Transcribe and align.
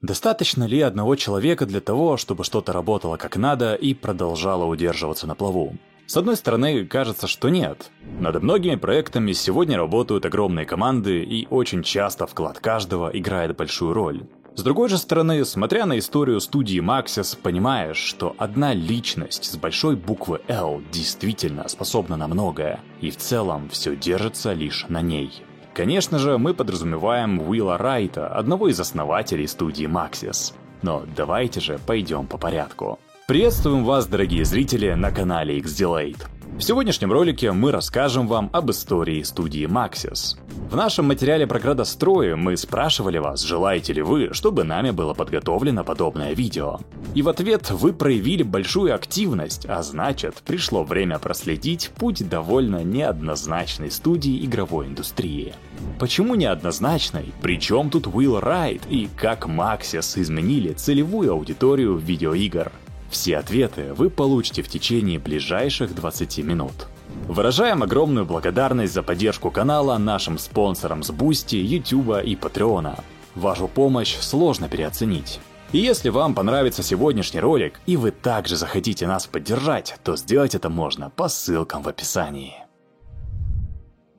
Достаточно 0.00 0.62
ли 0.62 0.80
одного 0.80 1.16
человека 1.16 1.66
для 1.66 1.80
того, 1.80 2.16
чтобы 2.16 2.44
что-то 2.44 2.72
работало 2.72 3.16
как 3.16 3.36
надо 3.36 3.74
и 3.74 3.94
продолжало 3.94 4.64
удерживаться 4.64 5.26
на 5.26 5.34
плаву? 5.34 5.76
С 6.06 6.16
одной 6.16 6.36
стороны, 6.36 6.86
кажется, 6.86 7.26
что 7.26 7.48
нет. 7.48 7.90
Над 8.20 8.40
многими 8.40 8.76
проектами 8.76 9.32
сегодня 9.32 9.76
работают 9.76 10.24
огромные 10.24 10.66
команды, 10.66 11.22
и 11.24 11.48
очень 11.50 11.82
часто 11.82 12.28
вклад 12.28 12.60
каждого 12.60 13.10
играет 13.12 13.56
большую 13.56 13.92
роль. 13.92 14.22
С 14.54 14.62
другой 14.62 14.88
же 14.88 14.98
стороны, 14.98 15.44
смотря 15.44 15.84
на 15.84 15.98
историю 15.98 16.40
студии 16.40 16.80
Maxis, 16.80 17.36
понимаешь, 17.40 17.98
что 17.98 18.36
одна 18.38 18.74
личность 18.74 19.44
с 19.44 19.56
большой 19.56 19.96
буквы 19.96 20.40
L 20.46 20.80
действительно 20.92 21.68
способна 21.68 22.16
на 22.16 22.28
многое, 22.28 22.80
и 23.00 23.10
в 23.10 23.16
целом 23.16 23.68
все 23.68 23.96
держится 23.96 24.52
лишь 24.52 24.86
на 24.88 25.02
ней. 25.02 25.42
Конечно 25.78 26.18
же, 26.18 26.38
мы 26.38 26.54
подразумеваем 26.54 27.40
Уилла 27.40 27.78
Райта, 27.78 28.26
одного 28.26 28.66
из 28.66 28.80
основателей 28.80 29.46
студии 29.46 29.86
Maxis. 29.86 30.52
Но 30.82 31.04
давайте 31.16 31.60
же 31.60 31.78
пойдем 31.78 32.26
по 32.26 32.36
порядку. 32.36 32.98
Приветствуем 33.28 33.84
вас, 33.84 34.08
дорогие 34.08 34.44
зрители, 34.44 34.94
на 34.94 35.12
канале 35.12 35.58
X-Delayed. 35.58 36.18
В 36.58 36.60
сегодняшнем 36.60 37.12
ролике 37.12 37.52
мы 37.52 37.70
расскажем 37.70 38.26
вам 38.26 38.50
об 38.52 38.72
истории 38.72 39.22
студии 39.22 39.64
Maxis. 39.68 40.36
В 40.68 40.74
нашем 40.74 41.06
материале 41.06 41.46
про 41.46 41.60
градострои 41.60 42.34
мы 42.34 42.56
спрашивали 42.56 43.18
вас, 43.18 43.42
желаете 43.42 43.92
ли 43.92 44.02
вы, 44.02 44.34
чтобы 44.34 44.64
нами 44.64 44.90
было 44.90 45.14
подготовлено 45.14 45.84
подобное 45.84 46.34
видео. 46.34 46.80
И 47.14 47.22
в 47.22 47.28
ответ 47.28 47.70
вы 47.70 47.92
проявили 47.92 48.42
большую 48.42 48.92
активность, 48.92 49.66
а 49.66 49.84
значит, 49.84 50.42
пришло 50.44 50.82
время 50.82 51.20
проследить 51.20 51.90
путь 51.96 52.28
довольно 52.28 52.82
неоднозначной 52.82 53.92
студии 53.92 54.44
игровой 54.44 54.88
индустрии. 54.88 55.54
Почему 56.00 56.34
неоднозначной? 56.34 57.32
Причем 57.40 57.88
тут 57.88 58.08
Уилл 58.08 58.40
Райт 58.40 58.82
и 58.90 59.08
как 59.16 59.46
Maxis 59.46 60.20
изменили 60.20 60.72
целевую 60.72 61.30
аудиторию 61.30 61.94
видеоигр? 61.94 62.72
Все 63.10 63.38
ответы 63.38 63.94
вы 63.94 64.10
получите 64.10 64.62
в 64.62 64.68
течение 64.68 65.18
ближайших 65.18 65.94
20 65.94 66.38
минут. 66.38 66.88
Выражаем 67.26 67.82
огромную 67.82 68.26
благодарность 68.26 68.92
за 68.92 69.02
поддержку 69.02 69.50
канала 69.50 69.96
нашим 69.98 70.38
спонсорам 70.38 71.02
с 71.02 71.10
Бусти, 71.10 71.56
Ютуба 71.56 72.20
и 72.20 72.36
Патреона. 72.36 72.98
Вашу 73.34 73.68
помощь 73.68 74.16
сложно 74.16 74.68
переоценить. 74.68 75.40
И 75.72 75.78
если 75.78 76.08
вам 76.08 76.34
понравится 76.34 76.82
сегодняшний 76.82 77.40
ролик, 77.40 77.80
и 77.86 77.96
вы 77.96 78.10
также 78.10 78.56
захотите 78.56 79.06
нас 79.06 79.26
поддержать, 79.26 79.96
то 80.02 80.16
сделать 80.16 80.54
это 80.54 80.70
можно 80.70 81.10
по 81.10 81.28
ссылкам 81.28 81.82
в 81.82 81.88
описании. 81.88 82.54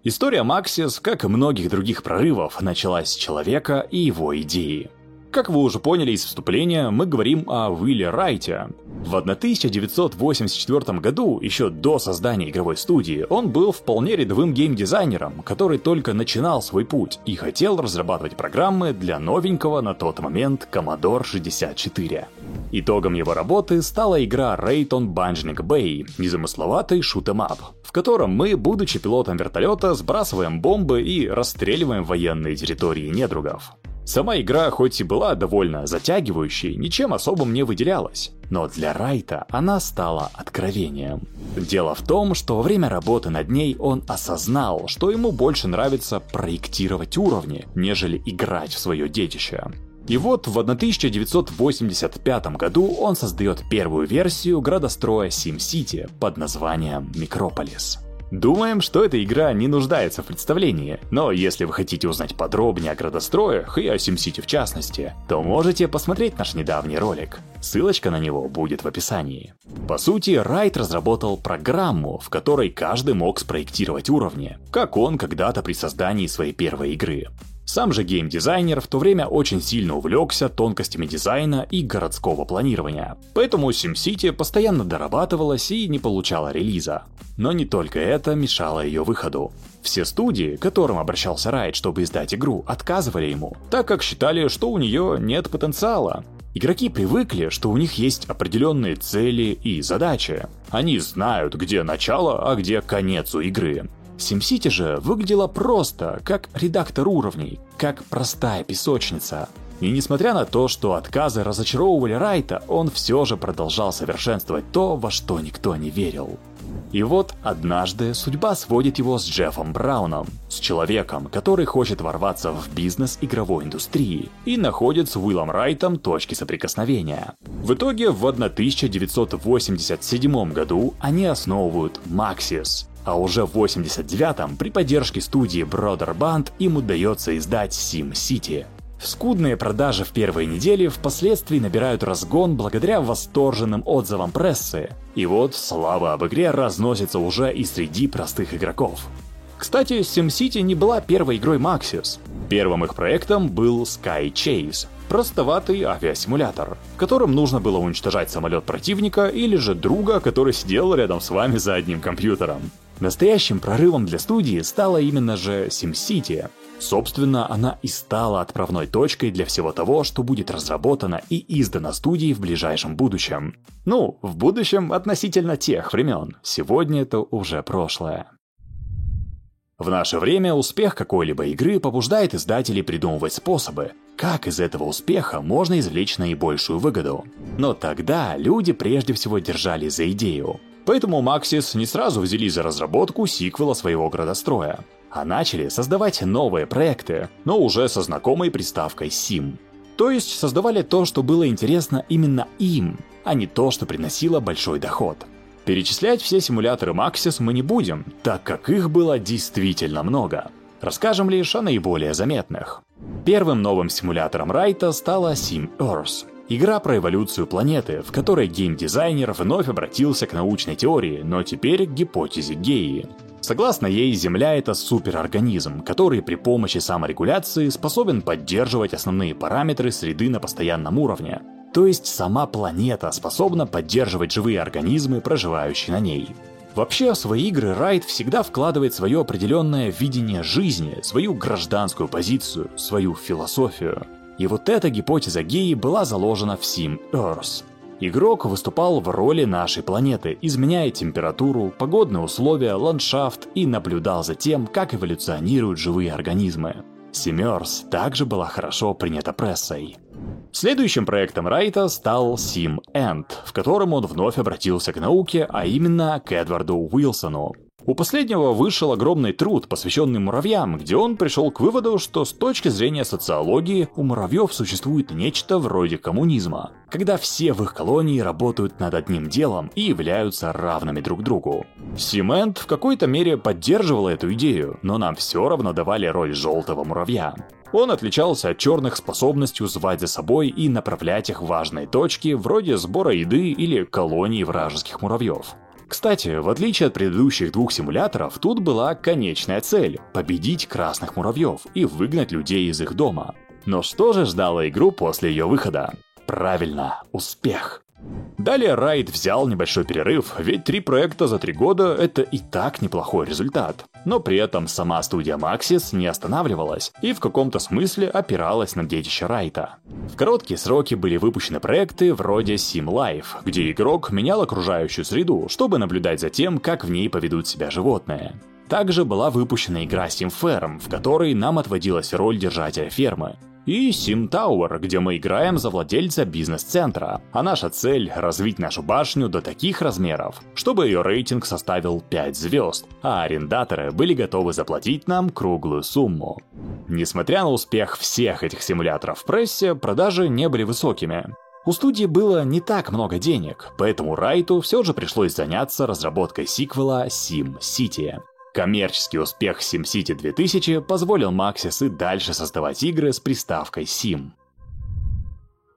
История 0.04 0.44
Максис, 0.44 1.00
как 1.00 1.24
и 1.24 1.28
многих 1.28 1.70
других 1.70 2.04
прорывов, 2.04 2.62
началась 2.62 3.10
с 3.10 3.16
человека 3.16 3.86
и 3.92 3.98
его 3.98 4.40
идеи. 4.40 4.92
Как 5.32 5.48
вы 5.48 5.62
уже 5.62 5.78
поняли 5.78 6.12
из 6.12 6.26
вступления, 6.26 6.90
мы 6.90 7.06
говорим 7.06 7.44
о 7.48 7.70
Уилле 7.70 8.10
Райте. 8.10 8.70
В 9.06 9.16
1984 9.16 11.00
году, 11.00 11.40
еще 11.40 11.70
до 11.70 12.00
создания 12.00 12.50
игровой 12.50 12.76
студии, 12.78 13.28
он 13.30 13.50
был 13.50 13.72
вполне 13.72 14.16
рядовым 14.16 14.56
геймдизайнером, 14.56 15.44
который 15.44 15.78
только 15.78 16.14
начинал 16.14 16.64
свой 16.64 16.84
путь 16.84 17.20
и 17.28 17.36
хотел 17.36 17.80
разрабатывать 17.80 18.36
программы 18.38 18.92
для 18.92 19.20
новенького 19.20 19.82
на 19.82 19.94
тот 19.94 20.20
момент 20.20 20.68
Commodore 20.72 21.24
64. 21.24 22.28
Итогом 22.72 23.14
его 23.14 23.36
работы 23.36 23.84
стала 23.84 24.24
игра 24.26 24.56
Rayton 24.56 25.14
Banjnik 25.14 25.62
Bay, 25.62 26.10
незамысловатый 26.18 27.04
шутемап, 27.04 27.60
в 27.84 27.92
котором 27.92 28.32
мы, 28.32 28.58
будучи 28.58 28.98
пилотом 28.98 29.38
вертолета, 29.38 29.94
сбрасываем 29.94 30.60
бомбы 30.60 31.04
и 31.04 31.28
расстреливаем 31.28 32.04
военные 32.04 32.56
территории 32.56 33.10
недругов. 33.10 33.76
Сама 34.06 34.40
игра 34.40 34.70
хоть 34.72 35.00
и 35.02 35.04
была 35.04 35.36
довольно 35.36 35.86
затягивающей, 35.86 36.76
ничем 36.76 37.14
особым 37.14 37.54
не 37.54 37.64
выделялась. 37.64 38.32
Но 38.50 38.68
для 38.68 38.94
Райта 38.94 39.46
она 39.50 39.80
стала 39.80 40.32
откровением. 40.34 41.28
Дело 41.56 41.94
в 41.94 42.02
том, 42.02 42.34
что 42.34 42.58
во 42.58 42.64
время 42.64 42.90
работы 42.90 43.30
над 43.30 43.50
ней 43.50 43.76
он 43.78 44.04
осознал, 44.08 44.88
что 44.88 45.12
ему 45.12 45.32
больше 45.32 45.68
нравится 45.68 46.20
проектировать 46.20 47.18
уровни, 47.18 47.68
нежели 47.76 48.22
играть 48.26 48.74
в 48.74 48.80
свое 48.80 49.08
детище. 49.08 49.64
И 50.08 50.18
вот 50.18 50.48
в 50.48 50.58
1985 50.58 52.48
году 52.58 52.88
он 53.00 53.16
создает 53.16 53.64
первую 53.70 54.08
версию 54.08 54.60
градостроя 54.60 55.30
SimCity 55.30 56.10
под 56.20 56.38
названием 56.38 57.12
Микрополис. 57.16 58.00
Думаем, 58.32 58.82
что 58.82 59.04
эта 59.04 59.22
игра 59.24 59.54
не 59.54 59.68
нуждается 59.68 60.22
в 60.22 60.28
представлении, 60.28 61.00
но 61.10 61.32
если 61.32 61.66
вы 61.66 61.74
хотите 61.74 62.08
узнать 62.08 62.36
подробнее 62.36 62.92
о 62.92 62.96
градостроях 62.96 63.78
и 63.78 63.88
о 63.88 63.96
SimCity 63.96 64.42
в 64.42 64.46
частности, 64.46 65.14
то 65.28 65.42
можете 65.42 65.88
посмотреть 65.88 66.38
наш 66.38 66.54
недавний 66.54 66.98
ролик. 66.98 67.40
Ссылочка 67.60 68.12
на 68.12 68.20
него 68.20 68.48
будет 68.48 68.84
в 68.84 68.88
описании. 68.88 69.54
По 69.88 69.98
сути, 69.98 70.32
Райт 70.32 70.78
разработал 70.78 71.38
программу, 71.38 72.20
в 72.20 72.30
которой 72.30 72.70
каждый 72.70 73.16
мог 73.16 73.40
спроектировать 73.40 74.10
уровни, 74.10 74.58
как 74.72 74.96
он 74.96 75.18
когда-то 75.18 75.64
при 75.64 75.74
создании 75.74 76.28
своей 76.28 76.54
первой 76.54 76.94
игры. 76.94 77.28
Сам 77.72 77.94
же 77.94 78.02
геймдизайнер 78.04 78.82
в 78.82 78.88
то 78.88 78.98
время 78.98 79.28
очень 79.28 79.62
сильно 79.62 79.96
увлекся 79.96 80.50
тонкостями 80.50 81.06
дизайна 81.06 81.68
и 81.70 81.84
городского 81.84 82.44
планирования, 82.44 83.16
поэтому 83.36 83.70
SimCity 83.70 84.32
постоянно 84.32 84.86
дорабатывалась 84.86 85.70
и 85.70 85.88
не 85.88 86.00
получала 86.00 86.52
релиза. 86.52 87.04
Но 87.38 87.52
не 87.52 87.66
только 87.66 88.00
это 88.00 88.34
мешало 88.34 88.84
ее 88.84 89.04
выходу. 89.04 89.52
Все 89.84 90.04
студии, 90.04 90.56
к 90.56 90.64
которым 90.64 90.98
обращался 90.98 91.52
Райт, 91.52 91.76
чтобы 91.76 92.02
издать 92.02 92.34
игру, 92.34 92.64
отказывали 92.66 93.28
ему, 93.28 93.56
так 93.70 93.88
как 93.88 94.02
считали, 94.02 94.48
что 94.48 94.72
у 94.72 94.80
нее 94.80 95.18
нет 95.20 95.52
потенциала. 95.52 96.26
Игроки 96.56 96.90
привыкли, 96.90 97.50
что 97.50 97.70
у 97.70 97.78
них 97.78 97.94
есть 98.00 98.26
определенные 98.26 98.96
цели 98.96 99.56
и 99.64 99.84
задачи. 99.84 100.48
Они 100.72 100.98
знают, 100.98 101.54
где 101.54 101.84
начало, 101.84 102.52
а 102.52 102.56
где 102.56 102.82
конец 102.82 103.36
у 103.36 103.42
игры. 103.42 103.88
SimCity 104.20 104.70
же 104.70 104.98
выглядела 105.02 105.48
просто, 105.48 106.22
как 106.24 106.50
редактор 106.54 107.08
уровней, 107.08 107.60
как 107.78 108.04
простая 108.06 108.64
песочница. 108.64 109.50
И 109.80 109.92
несмотря 109.92 110.34
на 110.34 110.46
то, 110.46 110.68
что 110.68 110.96
отказы 110.96 111.44
разочаровывали 111.44 112.14
Райта, 112.14 112.64
он 112.68 112.90
все 112.90 113.24
же 113.26 113.38
продолжал 113.38 113.94
совершенствовать 113.94 114.72
то, 114.72 114.98
во 114.98 115.10
что 115.10 115.40
никто 115.40 115.76
не 115.76 115.90
верил. 115.90 116.38
И 116.92 117.04
вот 117.04 117.36
однажды 117.44 118.14
судьба 118.14 118.56
сводит 118.56 118.98
его 118.98 119.20
с 119.20 119.26
Джеффом 119.26 119.72
Брауном, 119.74 120.28
с 120.50 120.60
человеком, 120.60 121.28
который 121.28 121.66
хочет 121.66 122.02
ворваться 122.02 122.52
в 122.52 122.68
бизнес 122.74 123.20
игровой 123.22 123.64
индустрии 123.66 124.30
и 124.46 124.58
находит 124.58 125.10
с 125.10 125.16
Уиллом 125.16 125.52
Райтом 125.52 125.98
точки 125.98 126.34
соприкосновения. 126.34 127.36
В 127.64 127.74
итоге 127.74 128.12
в 128.12 128.26
1987 128.26 130.52
году 130.52 130.94
они 131.00 131.26
основывают 131.26 132.02
Maxis, 132.08 132.88
а 133.10 133.16
уже 133.16 133.46
в 133.46 133.58
89-м 133.58 134.56
при 134.56 134.70
поддержке 134.70 135.20
студии 135.20 135.64
Brother 135.64 136.16
Band 136.16 136.52
им 136.60 136.78
удается 136.78 137.36
издать 137.38 137.72
Sim 137.72 138.12
City. 138.12 138.66
Скудные 139.02 139.58
продажи 139.58 140.04
в 140.04 140.10
первые 140.10 140.46
недели 140.46 140.88
впоследствии 140.88 141.60
набирают 141.60 142.04
разгон 142.04 142.56
благодаря 142.56 143.02
восторженным 143.02 143.82
отзывам 143.86 144.32
прессы. 144.32 144.92
И 145.16 145.26
вот 145.26 145.56
слава 145.56 146.14
об 146.14 146.26
игре 146.26 146.52
разносится 146.52 147.18
уже 147.18 147.52
и 147.52 147.64
среди 147.64 148.08
простых 148.08 148.54
игроков. 148.54 149.08
Кстати, 149.58 150.02
SimCity 150.02 150.62
не 150.62 150.76
была 150.76 151.02
первой 151.02 151.38
игрой 151.38 151.58
Maxis. 151.58 152.20
Первым 152.50 152.86
их 152.86 152.94
проектом 152.94 153.50
был 153.50 153.84
Sky 153.84 154.32
Chase, 154.32 154.88
простоватый 155.08 155.84
авиасимулятор, 155.84 156.78
в 156.96 156.98
котором 156.98 157.34
нужно 157.34 157.60
было 157.60 157.78
уничтожать 157.78 158.30
самолет 158.30 158.66
противника 158.66 159.28
или 159.28 159.56
же 159.56 159.76
друга, 159.76 160.20
который 160.20 160.54
сидел 160.54 160.94
рядом 160.94 161.22
с 161.22 161.30
вами 161.30 161.58
за 161.58 161.74
одним 161.74 162.02
компьютером. 162.02 162.72
Настоящим 163.00 163.60
прорывом 163.60 164.06
для 164.06 164.20
студии 164.20 164.60
стала 164.62 164.98
именно 164.98 165.38
же 165.38 165.68
SimCity. 165.68 166.50
Собственно, 166.80 167.50
она 167.50 167.78
и 167.82 167.88
стала 167.88 168.42
отправной 168.42 168.88
точкой 168.88 169.32
для 169.32 169.46
всего 169.46 169.72
того, 169.72 170.04
что 170.04 170.24
будет 170.24 170.52
разработано 170.52 171.22
и 171.30 171.44
издано 171.62 171.94
студией 171.94 172.34
в 172.34 172.42
ближайшем 172.42 172.96
будущем. 172.96 173.56
Ну, 173.86 174.18
в 174.22 174.36
будущем 174.36 174.92
относительно 174.92 175.56
тех 175.56 175.94
времен. 175.94 176.36
Сегодня 176.44 177.02
это 177.02 177.20
уже 177.20 177.64
прошлое. 177.64 178.28
В 179.78 179.90
наше 179.90 180.20
время 180.20 180.54
успех 180.54 180.94
какой-либо 180.94 181.46
игры 181.46 181.80
побуждает 181.80 182.36
издателей 182.36 182.84
придумывать 182.84 183.32
способы, 183.32 183.94
как 184.18 184.46
из 184.46 184.60
этого 184.60 184.84
успеха 184.84 185.40
можно 185.40 185.80
извлечь 185.80 186.18
наибольшую 186.18 186.80
выгоду. 186.80 187.24
Но 187.58 187.74
тогда 187.74 188.36
люди 188.36 188.74
прежде 188.74 189.14
всего 189.14 189.40
держали 189.40 189.88
за 189.88 190.12
идею. 190.12 190.60
Поэтому 190.86 191.22
Maxis 191.22 191.78
не 191.78 191.86
сразу 191.86 192.22
взялись 192.22 192.54
за 192.54 192.64
разработку 192.64 193.28
сиквела 193.28 193.74
своего 193.74 194.10
градостроя, 194.10 194.80
а 195.12 195.26
начали 195.26 195.70
создавать 195.70 196.22
новые 196.22 196.66
проекты, 196.66 197.30
но 197.46 197.60
уже 197.60 197.90
со 197.90 198.02
знакомой 198.02 198.52
приставкой 198.52 199.10
Sim. 199.10 199.58
То 199.98 200.12
есть 200.12 200.38
создавали 200.38 200.82
то, 200.82 201.06
что 201.06 201.24
было 201.24 201.48
интересно 201.48 202.06
именно 202.08 202.48
им, 202.58 202.98
а 203.24 203.34
не 203.34 203.48
то, 203.48 203.70
что 203.70 203.86
приносило 203.86 204.40
большой 204.40 204.80
доход. 204.80 205.18
Перечислять 205.66 206.22
все 206.22 206.40
симуляторы 206.40 206.94
Maxis 206.94 207.36
мы 207.40 207.54
не 207.54 207.62
будем, 207.62 208.06
так 208.24 208.44
как 208.44 208.70
их 208.70 208.90
было 208.90 209.20
действительно 209.20 210.04
много. 210.04 210.52
Расскажем 210.82 211.30
лишь 211.30 211.56
о 211.56 211.62
наиболее 211.62 212.14
заметных. 212.14 212.82
Первым 213.26 213.62
новым 213.62 213.90
симулятором 213.90 214.52
Райта 214.52 214.92
стала 214.94 215.34
Sim 215.34 215.70
Earth. 215.78 216.26
Игра 216.52 216.80
про 216.80 216.98
эволюцию 216.98 217.46
планеты, 217.46 218.02
в 218.02 218.12
которой 218.12 218.48
геймдизайнер 218.48 219.34
вновь 219.34 219.68
обратился 219.68 220.26
к 220.26 220.34
научной 220.34 220.76
теории, 220.76 221.22
но 221.24 221.44
теперь 221.44 221.86
к 221.86 221.92
гипотезе 221.92 222.56
Геи. 222.56 223.08
Согласно 223.40 223.86
ей, 223.86 224.12
Земля— 224.14 224.56
это 224.58 224.74
суперорганизм, 224.74 225.84
который 225.84 226.24
при 226.24 226.34
помощи 226.34 226.80
саморегуляции 226.80 227.70
способен 227.70 228.24
поддерживать 228.24 228.96
основные 228.96 229.36
параметры 229.36 229.92
среды 229.92 230.28
на 230.32 230.40
постоянном 230.40 230.98
уровне. 230.98 231.44
То 231.72 231.86
есть 231.86 232.08
сама 232.08 232.48
планета 232.48 233.12
способна 233.12 233.68
поддерживать 233.68 234.32
живые 234.32 234.60
организмы, 234.60 235.22
проживающие 235.22 235.96
на 235.96 236.00
ней. 236.00 236.30
Вообще, 236.74 237.14
в 237.14 237.18
свои 237.18 237.50
игры 237.50 237.76
Райт 237.76 238.06
всегда 238.06 238.42
вкладывает 238.42 238.96
свое 238.96 239.22
определенное 239.22 239.92
видение 239.92 240.42
жизни, 240.42 240.98
свою 241.04 241.36
гражданскую 241.36 242.10
позицию, 242.10 242.72
свою 242.76 243.14
философию. 243.14 244.08
И 244.40 244.48
вот 244.48 244.70
эта 244.70 244.90
гипотеза 244.90 245.44
Геи 245.44 245.76
была 245.76 246.06
заложена 246.06 246.58
в 246.58 246.62
Sim 246.62 247.00
Earth. 247.12 247.64
Игрок 248.00 248.46
выступал 248.46 249.02
в 249.02 249.10
роли 249.10 249.44
нашей 249.44 249.84
планеты, 249.84 250.38
изменяя 250.42 250.90
температуру, 250.90 251.74
погодные 251.78 252.24
условия, 252.24 252.74
ландшафт 252.74 253.50
и 253.54 253.68
наблюдал 253.68 254.24
за 254.24 254.36
тем, 254.36 254.66
как 254.68 254.96
эволюционируют 254.96 255.78
живые 255.78 256.14
организмы. 256.14 256.78
Семерс 257.12 257.86
также 257.92 258.26
была 258.26 258.46
хорошо 258.46 258.94
принята 258.94 259.34
прессой. 259.34 259.98
Следующим 260.54 261.06
проектом 261.06 261.46
Райта 261.48 261.90
стал 261.90 262.36
Sim 262.36 262.78
End, 262.94 263.26
в 263.44 263.52
котором 263.52 263.92
он 263.94 264.06
вновь 264.06 264.38
обратился 264.38 264.94
к 264.94 265.00
науке, 265.00 265.46
а 265.50 265.66
именно 265.66 266.22
к 266.26 266.32
Эдварду 266.32 266.78
Уилсону. 266.92 267.54
У 267.86 267.96
последнего 267.96 268.52
вышел 268.52 268.92
огромный 268.92 269.32
труд, 269.32 269.68
посвященный 269.68 270.20
муравьям, 270.20 270.78
где 270.78 270.96
он 270.96 271.16
пришел 271.18 271.50
к 271.50 271.60
выводу, 271.60 271.98
что 271.98 272.26
с 272.26 272.34
точки 272.34 272.68
зрения 272.68 273.06
социологии 273.06 273.88
у 273.96 274.04
муравьев 274.04 274.54
существует 274.54 275.12
нечто 275.12 275.60
вроде 275.60 275.98
коммунизма, 275.98 276.72
когда 276.90 277.18
все 277.18 277.54
в 277.54 277.64
их 277.64 277.74
колонии 277.74 278.20
работают 278.20 278.80
над 278.80 278.94
одним 278.94 279.30
делом 279.30 279.72
и 279.76 279.82
являются 279.82 280.52
равными 280.52 281.00
друг 281.00 281.24
другу. 281.24 281.66
Симент 281.98 282.58
в 282.58 282.68
какой-то 282.68 283.08
мере 283.08 283.38
поддерживал 283.38 284.08
эту 284.08 284.34
идею, 284.34 284.78
но 284.82 284.98
нам 284.98 285.16
все 285.16 285.48
равно 285.48 285.74
давали 285.74 286.06
роль 286.06 286.34
желтого 286.34 286.84
муравья. 286.84 287.34
Он 287.72 287.92
отличался 287.92 288.50
от 288.50 288.58
черных 288.58 288.96
способностью 288.96 289.68
звать 289.68 290.00
за 290.00 290.08
собой 290.08 290.48
и 290.48 290.70
направлять 290.70 291.30
их 291.30 291.42
в 291.42 291.46
важные 291.46 291.86
точки, 291.86 292.34
вроде 292.34 292.78
сбора 292.78 293.14
еды 293.14 293.52
или 293.52 293.84
колонии 293.84 294.44
вражеских 294.44 295.02
муравьев. 295.02 295.56
Кстати, 295.90 296.38
в 296.38 296.48
отличие 296.48 296.88
от 296.88 296.94
предыдущих 296.94 297.52
двух 297.52 297.72
симуляторов, 297.72 298.38
тут 298.38 298.60
была 298.60 298.94
конечная 298.94 299.60
цель– 299.60 300.00
победить 300.14 300.68
красных 300.68 301.16
муравьев 301.16 301.62
и 301.74 301.84
выгнать 301.84 302.32
людей 302.32 302.70
из 302.70 302.80
их 302.80 302.94
дома. 302.94 303.34
Но 303.66 303.82
что 303.82 304.14
же 304.14 304.26
ждало 304.26 304.70
игру 304.70 304.92
после 304.92 305.32
ее 305.32 305.48
выхода? 305.48 305.96
Правильно, 306.28 307.02
успех. 307.12 307.84
Далее 308.38 308.76
Райт 308.76 309.10
взял 309.10 309.48
небольшой 309.48 309.84
перерыв, 309.84 310.36
ведь 310.40 310.64
три 310.64 310.80
проекта 310.80 311.28
за 311.28 311.40
три 311.40 311.52
года– 311.52 311.94
это 312.00 312.22
и 312.22 312.38
так 312.38 312.82
неплохой 312.82 313.26
результат. 313.26 313.84
Но 314.06 314.22
при 314.22 314.38
этом 314.38 314.70
сама 314.70 315.04
студия 315.04 315.36
Maxis 315.36 315.94
не 315.94 316.08
останавливалась 316.08 316.94
и 317.02 317.12
в 317.12 317.20
каком-то 317.20 317.60
смысле 317.60 318.08
опиралась 318.08 318.76
на 318.76 318.86
детище 318.86 319.26
Райта. 319.26 319.76
В 320.08 320.16
короткие 320.16 320.58
сроки 320.58 320.96
были 320.96 321.18
выпущены 321.18 321.60
проекты 321.60 322.14
вроде 322.14 322.56
Sim 322.56 322.86
Life, 322.86 323.44
где 323.44 323.70
игрок 323.72 324.12
менял 324.12 324.42
окружающую 324.42 325.04
среду, 325.04 325.48
чтобы 325.50 325.78
наблюдать 325.78 326.22
за 326.22 326.30
тем, 326.30 326.60
как 326.60 326.86
в 326.86 326.90
ней 326.90 327.10
поведут 327.10 327.46
себя 327.46 327.70
животные. 327.70 328.36
Также 328.70 329.04
была 329.04 329.32
выпущена 329.32 329.84
игра 329.84 330.08
Sim 330.08 330.32
Farm, 330.32 330.80
в 330.80 330.88
которой 330.88 331.34
нам 331.34 331.60
отводилась 331.60 332.14
роль 332.14 332.38
держателя 332.38 332.90
фермы 332.90 333.36
и 333.70 333.92
Sim 333.92 334.28
Tower, 334.28 334.80
где 334.80 335.00
мы 335.00 335.18
играем 335.18 335.60
за 335.60 335.70
владельца 335.70 336.26
бизнес-центра, 336.26 337.22
а 337.32 337.44
наша 337.44 337.70
цель— 337.70 338.12
развить 338.16 338.58
нашу 338.58 338.82
башню 338.82 339.30
до 339.30 339.42
таких 339.42 339.84
размеров, 339.84 340.42
чтобы 340.56 340.88
ее 340.88 341.04
рейтинг 341.04 341.46
составил 341.46 342.02
5 342.02 342.36
звезд, 342.36 342.88
а 343.04 343.22
арендаторы 343.22 343.92
были 343.92 344.16
готовы 344.16 344.54
заплатить 344.54 345.08
нам 345.08 345.30
круглую 345.30 345.84
сумму. 345.84 346.40
Несмотря 346.88 347.42
на 347.42 347.52
успех 347.52 347.96
всех 347.98 348.44
этих 348.44 348.64
симуляторов 348.64 349.20
в 349.20 349.26
прессе, 349.26 349.76
продажи 349.76 350.30
не 350.30 350.50
были 350.50 350.64
высокими. 350.64 351.36
У 351.68 351.72
студии 351.72 352.06
было 352.06 352.44
не 352.44 352.62
так 352.62 352.92
много 352.92 353.20
денег, 353.20 353.72
поэтому 353.78 354.16
Райту 354.16 354.62
все 354.62 354.82
же 354.82 354.96
пришлось 354.96 355.36
заняться 355.36 355.86
разработкой 355.86 356.48
сиквела 356.48 357.06
Sim 357.06 357.60
City. 357.60 358.18
Коммерческий 358.54 359.20
успех 359.20 359.60
SimCity 359.60 360.16
2000 360.16 360.82
позволил 360.82 361.32
Maxis 361.32 361.86
и 361.86 361.90
дальше 361.90 362.34
создавать 362.34 362.84
игры 362.84 363.14
с 363.14 363.20
приставкой 363.20 363.84
Sim. 363.84 364.32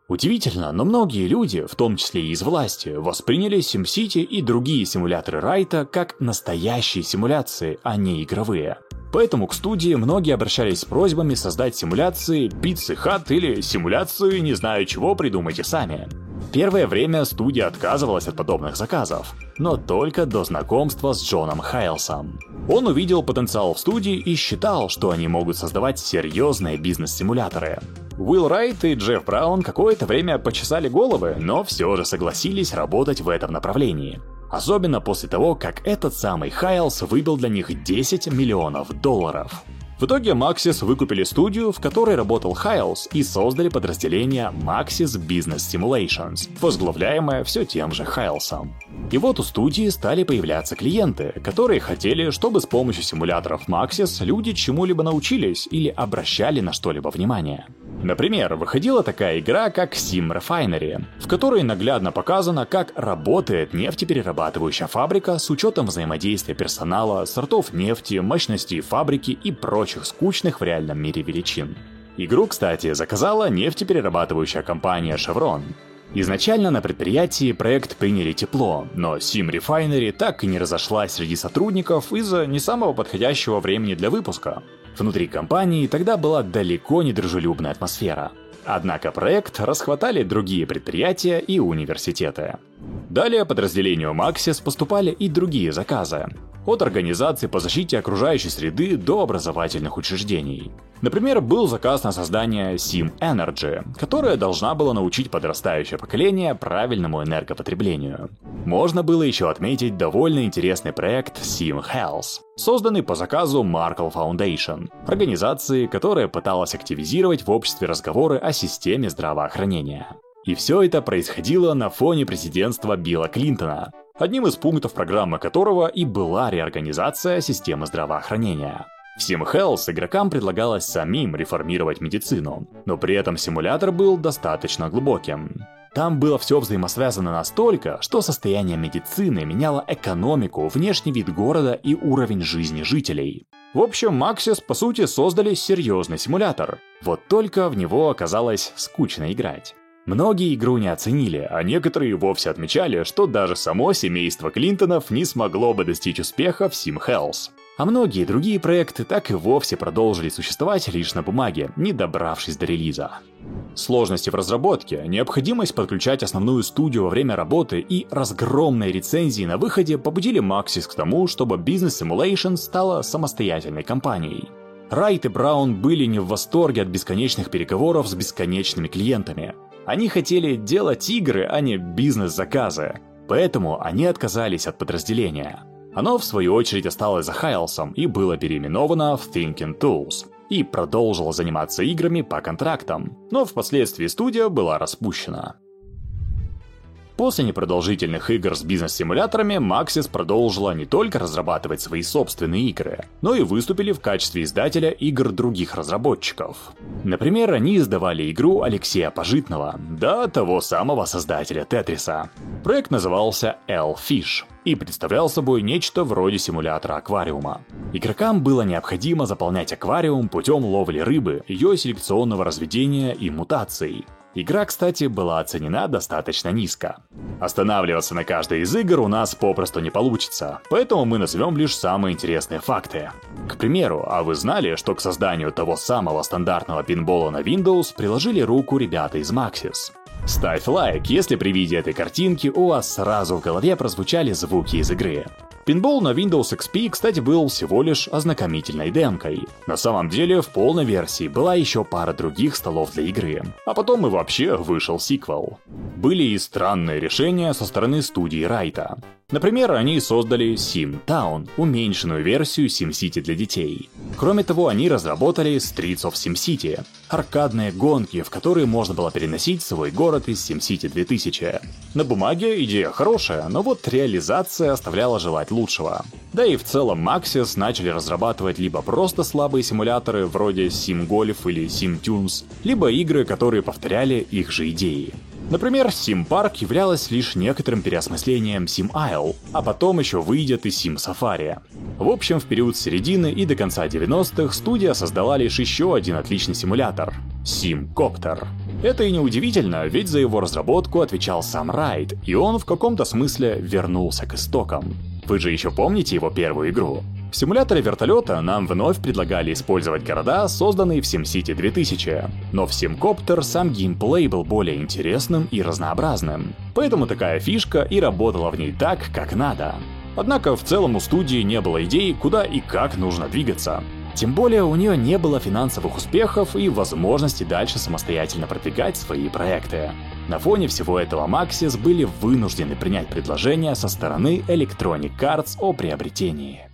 Удивительно, 0.09 0.73
но 0.73 0.85
многие 0.85 1.27
люди, 1.27 1.65
в 1.65 1.75
том 1.75 1.97
числе 1.97 2.23
и 2.23 2.33
из 2.33 2.43
власти, 2.43 2.91
восприняли 2.91 3.59
SimCity 3.59 4.21
и 4.21 4.43
другие 4.43 4.85
симуляторы 4.85 5.41
Райта 5.41 5.87
как 5.87 6.17
настоящие 6.21 7.03
симуляции, 7.05 7.79
а 7.83 7.97
не 7.97 8.23
игровые. 8.23 8.79
Поэтому 9.13 9.47
к 9.47 9.55
студии 9.55 9.95
многие 9.95 10.33
обращались 10.33 10.81
с 10.81 10.85
просьбами 10.85 11.35
создать 11.35 11.77
симуляции 11.77 12.49
Pizza 12.49 12.97
Hut 12.97 13.25
или 13.29 13.61
симуляции 13.61 14.39
не 14.41 14.55
знаю 14.55 14.87
чего 14.87 15.15
придумайте 15.15 15.65
сами. 15.65 16.09
Первое 16.53 16.87
время 16.87 17.25
студия 17.25 17.67
отказывалась 17.67 18.29
от 18.29 18.37
подобных 18.37 18.77
заказов, 18.77 19.35
но 19.57 19.79
только 19.79 20.27
до 20.27 20.45
знакомства 20.45 21.15
с 21.15 21.25
Джоном 21.25 21.61
Хайлсом. 21.61 22.39
Он 22.69 22.87
увидел 22.87 23.23
потенциал 23.23 23.73
в 23.73 23.79
студии 23.79 24.17
и 24.17 24.35
считал, 24.35 24.91
что 24.91 25.11
они 25.11 25.29
могут 25.29 25.57
создавать 25.57 25.99
серьезные 25.99 26.77
бизнес-симуляторы. 26.77 27.81
Уилл 28.19 28.49
Райт 28.49 28.85
и 28.85 28.93
Джефф 28.93 29.25
Браун 29.25 29.63
какое-то 29.63 30.05
время 30.05 30.39
почесали 30.39 30.89
головы, 30.89 31.37
но 31.39 31.65
все 31.65 31.97
же 31.97 32.05
согласились 32.05 32.75
работать 32.75 33.23
в 33.23 33.31
этом 33.31 33.53
направлении. 33.53 34.21
Особенно 34.51 35.01
после 35.01 35.31
того, 35.31 35.55
как 35.55 35.87
этот 35.87 36.15
самый 36.15 36.51
Хайлс 36.51 37.01
выбил 37.01 37.39
для 37.39 37.49
них 37.49 37.83
10 37.83 38.31
миллионов 38.31 38.93
долларов. 39.01 39.65
В 40.03 40.07
итоге 40.07 40.33
Maxis 40.33 40.85
выкупили 40.85 41.23
студию, 41.23 41.71
в 41.71 41.79
которой 41.79 42.17
работал 42.17 42.55
Хайлс, 42.55 43.09
и 43.13 43.23
создали 43.23 43.69
подразделение 43.69 44.53
Maxis 44.53 45.17
Business 45.17 45.59
Simulations, 45.59 46.51
возглавляемое 46.61 47.45
все 47.45 47.65
тем 47.65 47.93
же 47.93 48.05
Хайлсом. 48.05 48.75
И 49.13 49.19
вот 49.19 49.39
у 49.39 49.45
студии 49.45 49.89
стали 49.91 50.25
появляться 50.25 50.75
клиенты, 50.75 51.41
которые 51.45 51.79
хотели, 51.79 52.31
чтобы 52.31 52.61
с 52.61 52.67
помощью 52.67 53.05
симуляторов 53.05 53.69
Maxis 53.69 54.25
люди 54.25 54.55
чему-либо 54.55 55.05
научились 55.05 55.69
или 55.71 55.91
обращали 55.91 56.59
на 56.59 56.73
что-либо 56.73 57.11
внимание. 57.11 57.67
Например, 58.03 58.57
выходила 58.57 59.05
такая 59.05 59.39
игра, 59.39 59.71
как 59.71 59.95
Sim 59.95 60.37
Refinery, 60.37 61.05
в 61.21 61.29
которой 61.29 61.63
наглядно 61.63 62.11
показано, 62.11 62.67
как 62.67 62.93
работает 62.97 63.75
нефтеперерабатывающая 63.75 64.89
фабрика 64.89 65.39
с 65.39 65.49
учетом 65.51 65.87
взаимодействия 65.87 66.55
персонала, 66.55 67.25
сортов 67.27 67.73
нефти, 67.73 68.17
мощности 68.17 68.81
фабрики 68.81 69.31
и 69.31 69.53
прочих 69.93 70.06
скучных 70.06 70.61
в 70.61 70.65
реальном 70.65 70.99
мире 70.99 71.22
величин. 71.22 71.77
Игру, 72.17 72.46
кстати, 72.46 72.94
заказала 72.94 73.51
нефтеперерабатывающая 73.51 74.63
компания 74.63 75.17
Chevron. 75.17 75.63
Изначально 76.15 76.70
на 76.70 76.81
предприятии 76.81 77.53
проект 77.53 77.96
приняли 77.96 78.32
тепло, 78.32 78.87
но 78.94 79.17
Sim 79.17 79.51
Refinery 79.51 80.13
так 80.13 80.44
и 80.44 80.46
не 80.46 80.58
разошлась 80.58 81.13
среди 81.13 81.37
сотрудников 81.37 82.13
из-за 82.13 82.46
не 82.46 82.58
самого 82.58 82.93
подходящего 82.93 83.61
времени 83.61 83.94
для 83.94 84.11
выпуска. 84.11 84.63
Внутри 84.99 85.27
компании 85.27 85.87
тогда 85.87 86.17
была 86.17 86.43
далеко 86.43 87.03
не 87.03 87.13
дружелюбная 87.13 87.72
атмосфера. 87.72 88.32
Однако 88.65 89.11
проект 89.11 89.61
расхватали 89.61 90.22
другие 90.22 90.67
предприятия 90.67 91.39
и 91.39 91.58
университеты. 91.58 92.58
Далее 93.10 93.44
подразделению 93.44 94.12
Maxis 94.12 94.62
поступали 94.62 95.10
и 95.10 95.29
другие 95.29 95.72
заказы 95.72 96.29
от 96.67 96.82
организаций 96.82 97.48
по 97.48 97.60
защите 97.60 97.98
окружающей 97.98 98.48
среды 98.48 98.96
до 98.96 99.22
образовательных 99.22 99.96
учреждений. 99.96 100.70
Например, 101.01 101.41
был 101.41 101.67
заказ 101.67 102.05
на 102.05 102.12
создание 102.12 102.74
Sim 102.77 103.12
Energy, 103.19 103.84
которая 103.98 104.36
должна 104.36 104.74
была 104.74 104.94
научить 104.94 105.31
подрастающее 105.31 105.98
поколение 105.98 106.55
правильному 106.55 107.22
энергопотреблению. 107.24 108.31
Можно 108.65 109.03
было 109.03 109.24
еще 109.24 109.51
отметить 109.51 109.96
довольно 109.96 110.44
интересный 110.44 110.93
проект 110.93 111.41
Sim 111.41 111.84
Health, 111.93 112.41
созданный 112.56 113.03
по 113.03 113.17
заказу 113.17 113.65
Markle 113.65 114.12
Foundation, 114.12 114.89
организации, 115.06 115.86
которая 115.86 116.29
пыталась 116.29 116.74
активизировать 116.74 117.44
в 117.44 117.51
обществе 117.51 117.89
разговоры 117.89 118.39
о 118.39 118.53
системе 118.53 119.10
здравоохранения. 119.10 120.06
И 120.44 120.55
все 120.55 120.82
это 120.82 121.03
происходило 121.03 121.72
на 121.75 121.89
фоне 121.89 122.27
президентства 122.27 122.96
Билла 122.96 123.29
Клинтона, 123.29 123.93
одним 124.15 124.46
из 124.46 124.56
пунктов 124.56 124.93
программы 124.93 125.39
которого 125.39 125.87
и 125.87 126.05
была 126.05 126.51
реорганизация 126.51 127.41
системы 127.41 127.87
здравоохранения. 127.87 128.87
В 129.17 129.20
SimHealth 129.20 129.91
игрокам 129.93 130.31
предлагалось 130.31 130.84
самим 130.84 131.37
реформировать 131.37 132.01
медицину, 132.01 132.67
но 132.87 132.96
при 132.96 133.15
этом 133.15 133.37
симулятор 133.37 133.93
был 133.93 134.17
достаточно 134.17 134.89
глубоким. 134.89 135.67
Там 135.94 136.19
было 136.19 136.39
все 136.39 136.58
взаимосвязано 136.58 137.31
настолько, 137.31 137.99
что 138.01 138.22
состояние 138.22 138.79
медицины 138.79 139.44
меняло 139.44 139.84
экономику, 139.87 140.67
внешний 140.69 141.13
вид 141.13 141.32
города 141.32 141.75
и 141.75 141.94
уровень 141.94 142.41
жизни 142.41 142.82
жителей. 142.82 143.46
В 143.75 143.81
общем, 143.81 144.22
Maxis 144.22 144.65
по 144.67 144.75
сути 144.75 145.05
создали 145.05 145.55
серьезный 145.55 146.19
симулятор. 146.19 146.79
Вот 147.03 147.20
только 147.29 147.69
в 147.69 147.77
него 147.77 148.08
оказалось 148.08 148.72
скучно 148.77 149.31
играть. 149.32 149.75
Многие 150.05 150.55
игру 150.55 150.79
не 150.79 150.89
оценили, 150.89 151.47
а 151.49 151.63
некоторые 151.63 152.17
вовсе 152.17 152.51
отмечали, 152.51 153.05
что 153.05 153.29
даже 153.29 153.55
само 153.55 153.93
семейство 153.93 154.51
Клинтонов 154.51 155.11
не 155.11 155.25
смогло 155.25 155.75
бы 155.75 155.85
достичь 155.85 156.19
успеха 156.19 156.69
в 156.69 156.73
Sim 156.73 156.99
Hells. 156.99 157.51
А 157.79 157.85
многие 157.85 158.25
другие 158.25 158.59
проекты 158.59 159.05
так 159.05 159.31
и 159.31 159.35
вовсе 159.35 159.77
продолжили 159.77 160.29
существовать 160.29 160.89
лишь 160.89 161.15
на 161.15 161.23
бумаге, 161.23 161.71
не 161.77 161.93
добравшись 161.93 162.56
до 162.56 162.67
релиза. 162.67 163.21
Сложности 163.75 164.29
в 164.29 164.35
разработке, 164.35 165.05
необходимость 165.06 165.75
подключать 165.75 166.23
основную 166.23 166.65
студию 166.65 167.05
во 167.05 167.11
время 167.11 167.37
работы 167.37 167.79
и 167.79 168.06
разгромные 168.11 168.93
рецензии 168.93 169.44
на 169.44 169.56
выходе 169.56 169.99
побудили 169.99 170.41
Maxis 170.41 170.89
к 170.89 170.94
тому, 170.94 171.29
чтобы 171.29 171.56
Business 171.56 172.03
Simulation 172.03 172.56
стала 172.56 173.03
самостоятельной 173.03 173.85
компанией. 173.85 174.49
Райт 174.91 175.25
и 175.25 175.29
Браун 175.29 175.81
были 175.81 176.05
не 176.05 176.19
в 176.19 176.27
восторге 176.27 176.82
от 176.82 176.89
бесконечных 176.89 177.51
переговоров 177.51 178.06
с 178.09 178.15
бесконечными 178.15 178.89
клиентами. 178.89 179.55
Они 179.84 180.08
хотели 180.08 180.56
делать 180.56 181.08
игры, 181.10 181.46
а 181.48 181.60
не 181.60 181.77
бизнес-заказы. 181.77 183.01
Поэтому 183.29 183.81
они 183.81 184.06
отказались 184.06 184.67
от 184.67 184.79
подразделения. 184.79 185.65
Оно, 185.94 186.19
в 186.19 186.24
свою 186.24 186.55
очередь, 186.55 186.86
осталось 186.86 187.27
за 187.27 187.32
Хайлсом 187.32 187.93
и 187.93 188.06
было 188.06 188.36
переименовано 188.36 189.17
в 189.17 189.29
Thinking 189.29 189.79
Tools 189.79 190.27
и 190.48 190.65
продолжило 190.65 191.32
заниматься 191.32 191.82
играми 191.82 192.22
по 192.22 192.41
контрактам, 192.41 193.17
но 193.31 193.44
впоследствии 193.44 194.06
студия 194.06 194.48
была 194.48 194.79
распущена. 194.79 195.56
После 197.17 197.45
непродолжительных 197.45 198.31
игр 198.31 198.57
с 198.57 198.63
бизнес-симуляторами 198.63 199.55
Maxis 199.55 200.11
продолжила 200.11 200.75
не 200.75 200.87
только 200.87 201.19
разрабатывать 201.19 201.81
свои 201.81 202.03
собственные 202.03 202.71
игры, 202.71 203.05
но 203.21 203.35
и 203.35 203.43
выступили 203.43 203.93
в 203.93 204.01
качестве 204.01 204.43
издателя 204.43 204.91
игр 204.91 205.31
других 205.31 205.75
разработчиков. 205.75 206.73
Например, 207.05 207.53
они 207.53 207.77
издавали 207.77 208.31
игру 208.31 208.63
Алексея 208.63 209.11
Пожитного, 209.11 209.79
да 209.79 210.27
того 210.27 210.61
самого 210.61 211.05
создателя 211.05 211.65
Тетриса. 211.65 212.31
Проект 212.65 212.91
назывался 212.91 213.57
L-Fish 213.69 214.45
и 214.65 214.75
представлял 214.75 215.29
собой 215.29 215.63
нечто 215.63 216.05
вроде 216.05 216.39
симулятора 216.39 216.95
аквариума. 216.97 217.61
Игрокам 217.93 218.43
было 218.43 218.63
необходимо 218.63 219.27
заполнять 219.27 219.73
аквариум 219.73 220.29
путем 220.29 220.65
ловли 220.65 221.01
рыбы, 221.01 221.43
ее 221.47 221.77
селекционного 221.77 222.45
разведения 222.45 223.13
и 223.13 223.29
мутаций. 223.29 224.07
Игра, 224.34 224.65
кстати, 224.65 225.05
была 225.05 225.41
оценена 225.41 225.89
достаточно 225.89 226.48
низко. 226.48 227.03
Останавливаться 227.39 228.15
на 228.15 228.24
каждой 228.24 228.60
из 228.60 228.74
игр 228.74 229.01
у 229.01 229.08
нас 229.08 229.34
попросту 229.34 229.81
не 229.81 229.91
получится, 229.91 230.60
поэтому 230.70 231.05
мы 231.05 231.19
назовем 231.19 231.56
лишь 231.56 231.77
самые 231.77 232.15
интересные 232.15 232.60
факты. 232.60 233.10
К 233.48 233.56
примеру, 233.56 234.05
а 234.08 234.22
вы 234.22 234.34
знали, 234.34 234.77
что 234.77 234.94
к 234.94 235.01
созданию 235.01 235.53
того 235.53 235.77
самого 235.77 236.22
стандартного 236.22 236.82
пинбола 236.82 237.31
на 237.31 237.43
Windows 237.43 237.94
приложили 237.94 238.41
руку 238.41 238.79
ребята 238.79 239.19
из 239.19 239.32
Maxis? 239.32 239.93
Ставь 240.24 240.67
лайк, 240.67 241.06
если 241.06 241.36
при 241.36 241.53
виде 241.53 241.77
этой 241.77 241.93
картинки 241.93 242.48
у 242.48 242.69
вас 242.69 242.94
сразу 242.94 243.36
в 243.36 243.41
голове 243.41 243.77
прозвучали 243.77 244.32
звуки 244.32 244.77
из 244.77 244.91
игры. 244.91 245.27
Пинбол 245.65 246.01
на 246.01 246.13
Windows 246.13 246.57
XP, 246.57 246.91
кстати, 246.91 247.21
был 247.21 247.47
всего 247.47 247.83
лишь 247.83 248.09
ознакомительной 248.09 248.91
демкой. 248.91 249.45
На 249.69 249.77
самом 249.77 250.09
деле, 250.09 250.43
в 250.43 250.49
полной 250.49 250.85
версии 250.85 251.29
была 251.29 251.55
еще 251.55 251.85
пара 251.85 252.13
других 252.13 252.57
столов 252.57 252.93
для 252.95 253.05
игры, 253.05 253.43
а 253.65 253.73
потом 253.73 254.05
и 254.07 254.11
вообще 254.11 254.57
вышел 254.57 254.99
сиквел. 254.99 255.61
Были 255.97 256.25
и 256.25 256.39
странные 256.39 256.99
решения 256.99 257.53
со 257.55 257.65
стороны 257.65 258.03
студии 258.03 258.43
Райта. 258.43 258.99
Например, 259.32 259.72
они 259.72 259.98
создали 259.98 260.53
Sim 260.53 260.98
Town, 261.06 261.48
уменьшенную 261.56 262.22
версию 262.22 262.67
SimCity 262.67 263.22
для 263.22 263.34
детей. 263.34 263.89
Кроме 264.19 264.44
того, 264.44 264.69
они 264.69 264.91
разработали 264.91 265.56
Streets 265.56 266.03
of 266.03 266.12
SimCity, 266.12 266.84
аркадные 267.08 267.72
гонки, 267.72 268.20
в 268.20 268.29
которые 268.29 268.67
можно 268.67 268.93
было 268.93 269.10
переносить 269.10 269.62
свой 269.62 269.91
город 269.91 270.29
из 270.29 270.39
SimCity 270.51 270.93
2000. 270.93 271.60
На 271.94 272.05
бумаге 272.05 272.62
идея 272.65 272.91
хорошая, 272.91 273.48
но 273.48 273.62
вот 273.62 273.89
реализация 273.89 274.70
оставляла 274.70 275.19
желать 275.19 275.51
лучшего. 275.51 276.05
Да 276.34 276.44
и 276.44 276.56
в 276.56 276.65
целом 276.65 277.08
Maxis 277.08 277.58
начали 277.58 277.89
разрабатывать 277.89 278.58
либо 278.58 278.82
просто 278.82 279.24
слабые 279.24 279.62
симуляторы 279.62 280.27
вроде 280.27 280.67
Sim 280.67 281.08
Golf 281.08 281.48
или 281.51 281.67
Sim 281.69 281.98
Tunes, 281.98 282.44
либо 282.65 282.91
игры, 282.91 283.24
которые 283.24 283.62
повторяли 283.62 284.27
их 284.31 284.51
же 284.51 284.69
идеи. 284.69 285.15
Например, 285.53 285.89
Sim 285.89 286.27
Park 286.27 286.53
являлась 286.61 287.11
лишь 287.11 287.35
некоторым 287.35 287.82
переосмыслением 287.82 288.65
Sim 288.65 288.91
Isle, 288.93 289.37
а 289.53 289.61
потом 289.61 289.99
еще 289.99 290.23
выйдет 290.23 290.65
и 290.65 290.71
Sim 290.71 290.97
Safari. 290.97 291.59
В 291.99 292.09
общем, 292.09 292.41
в 292.41 292.47
период 292.47 292.75
середины 292.75 293.31
и 293.31 293.44
до 293.44 293.55
конца 293.55 293.87
90-х 293.87 294.55
студия 294.55 294.94
создала 294.94 295.37
лишь 295.37 295.59
еще 295.59 295.94
один 295.94 296.17
отличный 296.17 296.55
симулятор— 296.55 297.13
Sim 297.44 297.93
Copter. 297.93 298.47
Это 298.82 299.05
и 299.05 299.13
не 299.13 299.19
удивительно, 299.19 299.85
ведь 299.85 300.09
за 300.09 300.21
его 300.21 300.41
разработку 300.41 301.03
отвечал 301.03 301.43
сам 301.43 301.71
Райт, 301.71 302.15
и 302.25 302.35
он 302.35 302.59
в 302.59 302.65
каком-то 302.65 303.05
смысле 303.05 303.59
вернулся 303.61 304.25
к 304.25 304.32
истокам. 304.32 304.94
Вы 305.27 305.39
же 305.39 305.51
еще 305.51 305.71
помните 305.71 306.15
его 306.15 306.31
первую 306.31 306.71
игру? 306.71 307.03
В 307.32 307.36
симуляторе 307.36 307.81
вертолета 307.81 308.39
нам 308.43 308.67
вновь 308.67 309.01
предлагали 309.01 309.55
использовать 309.55 310.05
города, 310.05 310.46
созданные 310.48 311.01
в 311.01 311.05
SimCity 311.05 311.55
2000. 311.55 312.24
Но 312.53 312.67
в 312.67 312.72
SimCopter 312.72 313.41
сам 313.41 313.70
геймплей 313.70 314.27
был 314.27 314.44
более 314.44 314.77
интересным 314.77 315.48
и 315.51 315.62
разнообразным. 315.62 316.53
Поэтому 316.74 317.06
такая 317.06 317.41
фишка 317.41 317.86
и 317.89 318.01
работала 318.01 318.51
в 318.51 318.58
ней 318.58 318.70
так, 318.79 319.10
как 319.15 319.34
надо. 319.34 319.77
Однако 320.15 320.55
в 320.56 320.62
целом 320.62 320.94
у 320.94 321.01
студии 321.01 321.41
не 321.41 321.62
было 321.62 321.82
идей, 321.82 322.12
куда 322.12 322.44
и 322.44 322.60
как 322.60 322.98
нужно 322.98 323.29
двигаться. 323.29 323.82
Тем 324.15 324.34
более 324.34 324.65
у 324.65 324.77
нее 324.77 324.94
не 324.94 325.17
было 325.17 325.41
финансовых 325.41 325.96
успехов 325.96 326.55
и 326.55 326.69
возможности 326.69 327.44
дальше 327.44 327.79
самостоятельно 327.79 328.46
продвигать 328.46 328.98
свои 328.98 329.31
проекты. 329.31 329.93
На 330.29 330.39
фоне 330.39 330.69
всего 330.69 331.01
этого 331.01 331.27
Maxis 331.27 331.81
были 331.81 332.05
вынуждены 332.20 332.77
принять 332.77 333.08
предложение 333.08 333.74
со 333.74 333.89
стороны 333.89 334.44
Electronic 334.48 335.19
Arts 335.19 335.56
о 335.58 335.72
приобретении. 335.72 336.71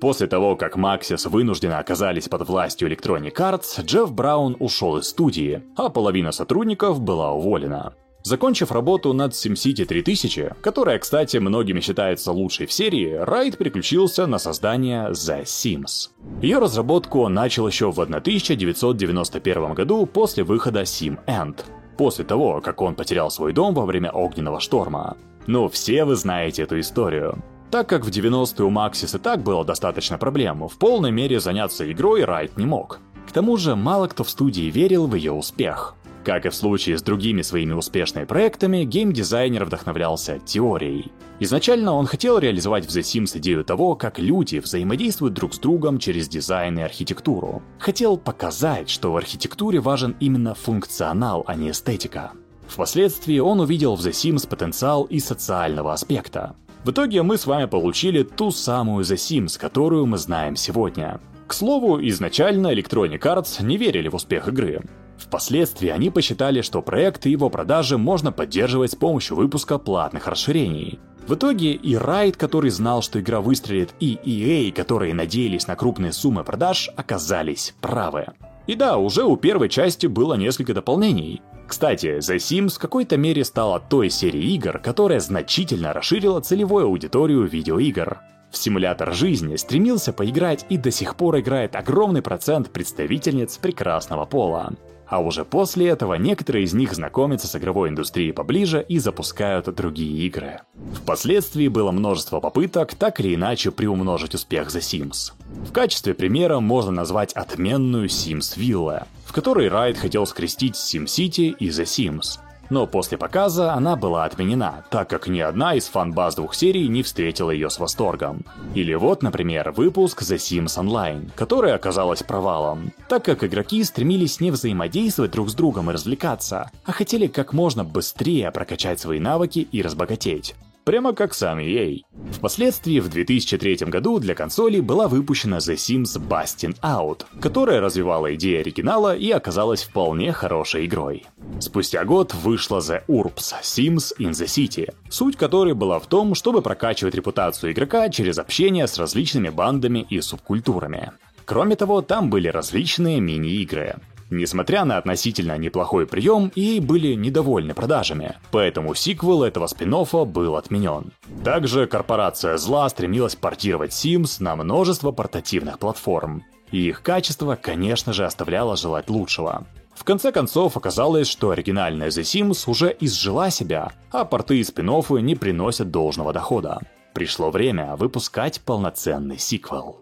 После 0.00 0.26
того, 0.26 0.56
как 0.56 0.76
Maxis 0.76 1.28
вынужденно 1.28 1.78
оказались 1.78 2.28
под 2.28 2.48
властью 2.48 2.90
Electronic 2.90 3.34
Arts, 3.34 3.84
Джефф 3.84 4.10
Браун 4.12 4.56
ушел 4.58 4.96
из 4.96 5.08
студии, 5.08 5.62
а 5.76 5.90
половина 5.90 6.32
сотрудников 6.32 7.00
была 7.00 7.32
уволена. 7.32 7.92
Закончив 8.22 8.72
работу 8.72 9.12
над 9.12 9.32
SimCity 9.32 9.84
3000, 9.84 10.54
которая, 10.62 10.98
кстати, 10.98 11.38
многими 11.38 11.80
считается 11.80 12.32
лучшей 12.32 12.66
в 12.66 12.72
серии, 12.72 13.14
Райт 13.14 13.56
переключился 13.56 14.26
на 14.26 14.38
создание 14.38 15.10
The 15.10 15.44
Sims. 15.44 16.10
Ее 16.42 16.58
разработку 16.58 17.20
он 17.20 17.34
начал 17.34 17.66
еще 17.66 17.90
в 17.90 18.00
1991 18.00 19.74
году 19.74 20.06
после 20.06 20.44
выхода 20.44 20.82
Sim 20.82 21.18
End, 21.26 21.60
после 21.96 22.24
того, 22.24 22.60
как 22.60 22.80
он 22.82 22.94
потерял 22.94 23.30
свой 23.30 23.52
дом 23.52 23.74
во 23.74 23.86
время 23.86 24.10
огненного 24.10 24.60
шторма. 24.60 25.16
Ну, 25.46 25.68
все 25.68 26.04
вы 26.04 26.14
знаете 26.14 26.62
эту 26.62 26.78
историю. 26.78 27.42
Так 27.70 27.88
как 27.88 28.04
в 28.04 28.08
90-е 28.08 28.66
у 28.66 28.70
Maxis 28.70 29.16
и 29.16 29.20
так 29.20 29.42
было 29.44 29.64
достаточно 29.64 30.18
проблем, 30.18 30.66
в 30.66 30.76
полной 30.76 31.12
мере 31.12 31.38
заняться 31.38 31.90
игрой 31.90 32.24
Райт 32.24 32.56
не 32.56 32.66
мог. 32.66 32.98
К 33.28 33.32
тому 33.32 33.56
же 33.56 33.76
мало 33.76 34.08
кто 34.08 34.24
в 34.24 34.30
студии 34.30 34.70
верил 34.70 35.06
в 35.06 35.14
ее 35.14 35.30
успех. 35.30 35.94
Как 36.24 36.46
и 36.46 36.48
в 36.48 36.54
случае 36.54 36.98
с 36.98 37.02
другими 37.02 37.42
своими 37.42 37.72
успешными 37.72 38.24
проектами, 38.24 38.84
геймдизайнер 38.84 39.64
вдохновлялся 39.64 40.40
теорией. 40.44 41.12
Изначально 41.38 41.92
он 41.94 42.06
хотел 42.06 42.38
реализовать 42.38 42.86
в 42.86 42.88
The 42.88 43.02
Sims 43.02 43.38
идею 43.38 43.64
того, 43.64 43.94
как 43.94 44.18
люди 44.18 44.58
взаимодействуют 44.58 45.34
друг 45.34 45.54
с 45.54 45.58
другом 45.60 46.00
через 46.00 46.28
дизайн 46.28 46.78
и 46.78 46.82
архитектуру. 46.82 47.62
Хотел 47.78 48.18
показать, 48.18 48.90
что 48.90 49.12
в 49.12 49.16
архитектуре 49.16 49.78
важен 49.78 50.16
именно 50.18 50.54
функционал, 50.54 51.44
а 51.46 51.54
не 51.54 51.70
эстетика. 51.70 52.32
Впоследствии 52.66 53.38
он 53.38 53.60
увидел 53.60 53.94
в 53.94 54.00
The 54.00 54.10
Sims 54.10 54.48
потенциал 54.48 55.04
и 55.04 55.20
социального 55.20 55.92
аспекта. 55.92 56.56
В 56.82 56.92
итоге 56.92 57.22
мы 57.22 57.36
с 57.36 57.44
вами 57.44 57.66
получили 57.66 58.22
ту 58.22 58.50
самую 58.50 59.04
The 59.04 59.16
Sims, 59.16 59.58
которую 59.60 60.06
мы 60.06 60.16
знаем 60.16 60.56
сегодня. 60.56 61.20
К 61.46 61.52
слову, 61.52 62.00
изначально 62.08 62.72
Electronic 62.72 63.20
Arts 63.20 63.62
не 63.62 63.76
верили 63.76 64.08
в 64.08 64.14
успех 64.14 64.48
игры. 64.48 64.80
Впоследствии 65.18 65.90
они 65.90 66.08
посчитали, 66.08 66.62
что 66.62 66.80
проект 66.80 67.26
и 67.26 67.30
его 67.30 67.50
продажи 67.50 67.98
можно 67.98 68.32
поддерживать 68.32 68.92
с 68.92 68.96
помощью 68.96 69.36
выпуска 69.36 69.76
платных 69.76 70.26
расширений. 70.26 70.98
В 71.28 71.34
итоге 71.34 71.72
и 71.72 71.96
Райт, 71.96 72.38
который 72.38 72.70
знал, 72.70 73.02
что 73.02 73.20
игра 73.20 73.42
выстрелит, 73.42 73.90
и 74.00 74.18
EA, 74.24 74.72
которые 74.72 75.12
надеялись 75.12 75.66
на 75.66 75.76
крупные 75.76 76.12
суммы 76.12 76.44
продаж, 76.44 76.88
оказались 76.96 77.74
правы. 77.82 78.28
И 78.66 78.74
да, 78.74 78.96
уже 78.96 79.24
у 79.24 79.36
первой 79.36 79.68
части 79.68 80.06
было 80.06 80.34
несколько 80.34 80.72
дополнений. 80.72 81.42
Кстати, 81.70 82.18
The 82.18 82.36
Sims 82.38 82.74
в 82.74 82.78
какой-то 82.80 83.16
мере 83.16 83.44
стала 83.44 83.78
той 83.78 84.10
серией 84.10 84.56
игр, 84.56 84.80
которая 84.80 85.20
значительно 85.20 85.92
расширила 85.92 86.40
целевую 86.40 86.86
аудиторию 86.86 87.44
видеоигр. 87.44 88.18
В 88.50 88.56
симулятор 88.56 89.14
жизни 89.14 89.54
стремился 89.54 90.12
поиграть 90.12 90.66
и 90.68 90.76
до 90.76 90.90
сих 90.90 91.14
пор 91.14 91.38
играет 91.38 91.76
огромный 91.76 92.22
процент 92.22 92.70
представительниц 92.70 93.56
прекрасного 93.58 94.24
пола. 94.24 94.72
А 95.06 95.20
уже 95.20 95.44
после 95.44 95.86
этого 95.86 96.14
некоторые 96.14 96.64
из 96.64 96.74
них 96.74 96.92
знакомятся 96.92 97.46
с 97.46 97.54
игровой 97.54 97.90
индустрией 97.90 98.32
поближе 98.32 98.84
и 98.88 98.98
запускают 98.98 99.72
другие 99.72 100.26
игры. 100.26 100.62
Впоследствии 100.94 101.68
было 101.68 101.92
множество 101.92 102.40
попыток 102.40 102.96
так 102.96 103.20
или 103.20 103.36
иначе 103.36 103.70
приумножить 103.70 104.34
успех 104.34 104.70
The 104.70 104.80
Sims. 104.80 105.32
В 105.64 105.72
качестве 105.72 106.14
примера 106.14 106.60
можно 106.60 106.90
назвать 106.90 107.32
отменную 107.32 108.08
Sims 108.08 108.56
Villa, 108.56 109.06
в 109.24 109.32
которой 109.32 109.68
Райт 109.68 109.98
хотел 109.98 110.26
скрестить 110.26 110.74
SimCity 110.74 111.54
и 111.58 111.68
The 111.68 111.84
Sims. 111.84 112.40
Но 112.70 112.86
после 112.86 113.18
показа 113.18 113.74
она 113.74 113.96
была 113.96 114.24
отменена, 114.24 114.84
так 114.90 115.10
как 115.10 115.26
ни 115.26 115.40
одна 115.40 115.74
из 115.74 115.88
фан-баз 115.88 116.36
двух 116.36 116.54
серий 116.54 116.88
не 116.88 117.02
встретила 117.02 117.50
ее 117.50 117.68
с 117.68 117.80
восторгом. 117.80 118.44
Или 118.74 118.94
вот, 118.94 119.22
например, 119.22 119.72
выпуск 119.72 120.22
The 120.22 120.36
Sims 120.36 120.78
Online, 120.78 121.30
который 121.34 121.74
оказалась 121.74 122.22
провалом, 122.22 122.92
так 123.08 123.24
как 123.24 123.42
игроки 123.42 123.82
стремились 123.82 124.40
не 124.40 124.52
взаимодействовать 124.52 125.32
друг 125.32 125.50
с 125.50 125.54
другом 125.54 125.90
и 125.90 125.92
развлекаться, 125.92 126.70
а 126.84 126.92
хотели 126.92 127.26
как 127.26 127.52
можно 127.52 127.84
быстрее 127.84 128.50
прокачать 128.52 129.00
свои 129.00 129.18
навыки 129.18 129.66
и 129.70 129.82
разбогатеть 129.82 130.54
прямо 130.84 131.12
как 131.12 131.34
сам 131.34 131.58
EA. 131.58 132.00
Впоследствии 132.32 133.00
в 133.00 133.08
2003 133.08 133.76
году 133.86 134.18
для 134.18 134.34
консолей 134.34 134.80
была 134.80 135.08
выпущена 135.08 135.58
The 135.58 135.74
Sims 135.74 136.18
Bustin' 136.18 136.78
Out, 136.82 137.24
которая 137.40 137.80
развивала 137.80 138.34
идеи 138.34 138.60
оригинала 138.60 139.16
и 139.16 139.30
оказалась 139.30 139.82
вполне 139.82 140.32
хорошей 140.32 140.86
игрой. 140.86 141.24
Спустя 141.60 142.04
год 142.04 142.34
вышла 142.34 142.78
The 142.78 143.02
Urbs 143.08 143.54
Sims 143.62 144.12
in 144.18 144.30
the 144.30 144.46
City, 144.46 144.92
суть 145.08 145.36
которой 145.36 145.74
была 145.74 145.98
в 145.98 146.06
том, 146.06 146.34
чтобы 146.34 146.62
прокачивать 146.62 147.14
репутацию 147.14 147.72
игрока 147.72 148.08
через 148.08 148.38
общение 148.38 148.86
с 148.86 148.98
различными 148.98 149.48
бандами 149.48 150.06
и 150.08 150.20
субкультурами. 150.20 151.12
Кроме 151.50 151.74
того, 151.74 152.00
там 152.00 152.30
были 152.30 152.46
различные 152.46 153.20
мини-игры. 153.20 153.96
Несмотря 154.30 154.84
на 154.84 154.96
относительно 154.96 155.58
неплохой 155.58 156.06
прием, 156.06 156.52
EA 156.54 156.80
были 156.80 157.14
недовольны 157.14 157.74
продажами, 157.74 158.36
поэтому 158.52 158.94
сиквел 158.94 159.42
этого 159.42 159.66
спин 159.66 159.90
был 159.90 160.54
отменен. 160.54 161.12
Также 161.44 161.88
корпорация 161.88 162.56
зла 162.56 162.88
стремилась 162.88 163.34
портировать 163.34 163.90
Sims 163.90 164.36
на 164.40 164.54
множество 164.54 165.10
портативных 165.10 165.80
платформ. 165.80 166.44
И 166.70 166.88
их 166.88 167.02
качество, 167.02 167.58
конечно 167.60 168.12
же, 168.12 168.24
оставляло 168.24 168.76
желать 168.76 169.10
лучшего. 169.10 169.66
В 169.96 170.04
конце 170.04 170.30
концов, 170.30 170.76
оказалось, 170.76 171.28
что 171.28 171.50
оригинальная 171.50 172.08
The 172.08 172.22
Sims 172.22 172.70
уже 172.70 172.96
изжила 173.00 173.50
себя, 173.50 173.92
а 174.12 174.24
порты 174.24 174.60
и 174.60 174.64
спин 174.64 174.90
не 175.20 175.34
приносят 175.34 175.90
должного 175.90 176.32
дохода. 176.32 176.80
Пришло 177.12 177.50
время 177.50 177.96
выпускать 177.96 178.60
полноценный 178.60 179.38
сиквел. 179.38 180.00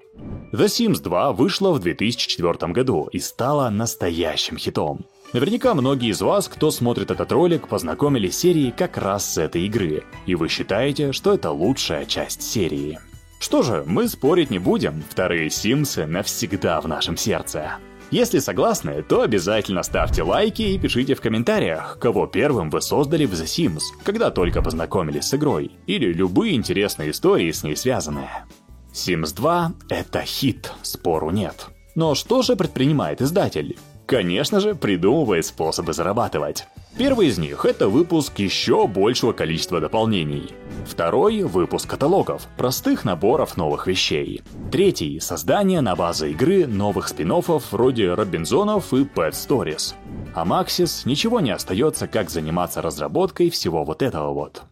The 0.53 0.67
Sims 0.67 1.03
2 1.03 1.33
вышла 1.33 1.73
в 1.73 1.79
2004 1.79 2.73
году 2.73 3.09
и 3.13 3.19
стала 3.19 3.69
настоящим 3.69 4.57
хитом. 4.57 5.05
Наверняка 5.35 5.75
многие 5.75 6.11
из 6.11 6.23
вас, 6.23 6.49
кто 6.49 6.71
смотрит 6.71 7.11
этот 7.11 7.31
ролик, 7.33 7.69
познакомились 7.69 8.35
с 8.35 8.39
серией 8.39 8.73
как 8.73 8.97
раз 8.97 9.35
с 9.35 9.37
этой 9.37 9.67
игры, 9.67 10.05
и 10.25 10.35
вы 10.35 10.49
считаете, 10.49 11.13
что 11.13 11.35
это 11.35 11.51
лучшая 11.51 12.07
часть 12.07 12.43
серии. 12.43 12.99
Что 13.39 13.63
же, 13.63 13.85
мы 13.87 14.09
спорить 14.09 14.51
не 14.51 14.59
будем, 14.59 15.05
вторые 15.09 15.51
Симсы 15.51 16.07
навсегда 16.07 16.81
в 16.81 16.89
нашем 16.89 17.17
сердце. 17.17 17.75
Если 18.11 18.39
согласны, 18.39 19.03
то 19.03 19.21
обязательно 19.21 19.83
ставьте 19.83 20.23
лайки 20.23 20.63
и 20.63 20.79
пишите 20.79 21.15
в 21.15 21.21
комментариях, 21.21 21.99
кого 22.01 22.27
первым 22.27 22.71
вы 22.71 22.81
создали 22.81 23.27
в 23.27 23.35
The 23.35 23.45
Sims, 23.45 23.83
когда 24.03 24.31
только 24.31 24.63
познакомились 24.63 25.25
с 25.25 25.35
игрой, 25.35 25.73
или 25.87 26.11
любые 26.11 26.55
интересные 26.55 27.11
истории 27.11 27.53
с 27.53 27.63
ней 27.63 27.77
связанные. 27.77 28.47
Sims 28.99 29.33
2— 29.33 29.73
это 29.91 30.23
хит, 30.23 30.73
спору 30.83 31.31
нет. 31.31 31.69
Но 31.95 32.17
что 32.17 32.43
же 32.43 32.57
предпринимает 32.57 33.23
издатель? 33.23 33.79
Конечно 34.07 34.59
же, 34.59 34.75
придумывает 34.75 35.47
способы 35.47 35.93
зарабатывать. 35.93 36.67
Первый 36.97 37.29
из 37.29 37.39
них– 37.39 37.65
это 37.65 37.89
выпуск 37.89 38.41
еще 38.41 38.89
большего 38.89 39.33
количества 39.33 39.81
дополнений. 39.81 40.51
Второй– 40.85 41.43
выпуск 41.45 41.89
каталогов, 41.89 42.49
простых 42.57 43.05
наборов 43.05 43.57
новых 43.57 43.87
вещей. 43.87 44.43
Третий– 44.73 45.21
создание 45.21 45.81
на 45.81 45.95
базе 45.95 46.33
игры 46.33 46.67
новых 46.67 47.07
спин 47.07 47.33
вроде 47.71 48.15
Робинзонов 48.15 48.93
и 48.93 49.05
Pet 49.05 49.31
Stories. 49.31 49.95
А 50.35 50.45
Maxis 50.45 51.03
ничего 51.05 51.39
не 51.39 51.53
остается, 51.53 52.09
как 52.09 52.31
заниматься 52.31 52.83
разработкой 52.83 53.51
всего 53.51 53.85
вот 53.85 54.03
этого 54.03 54.33
вот. 54.33 54.65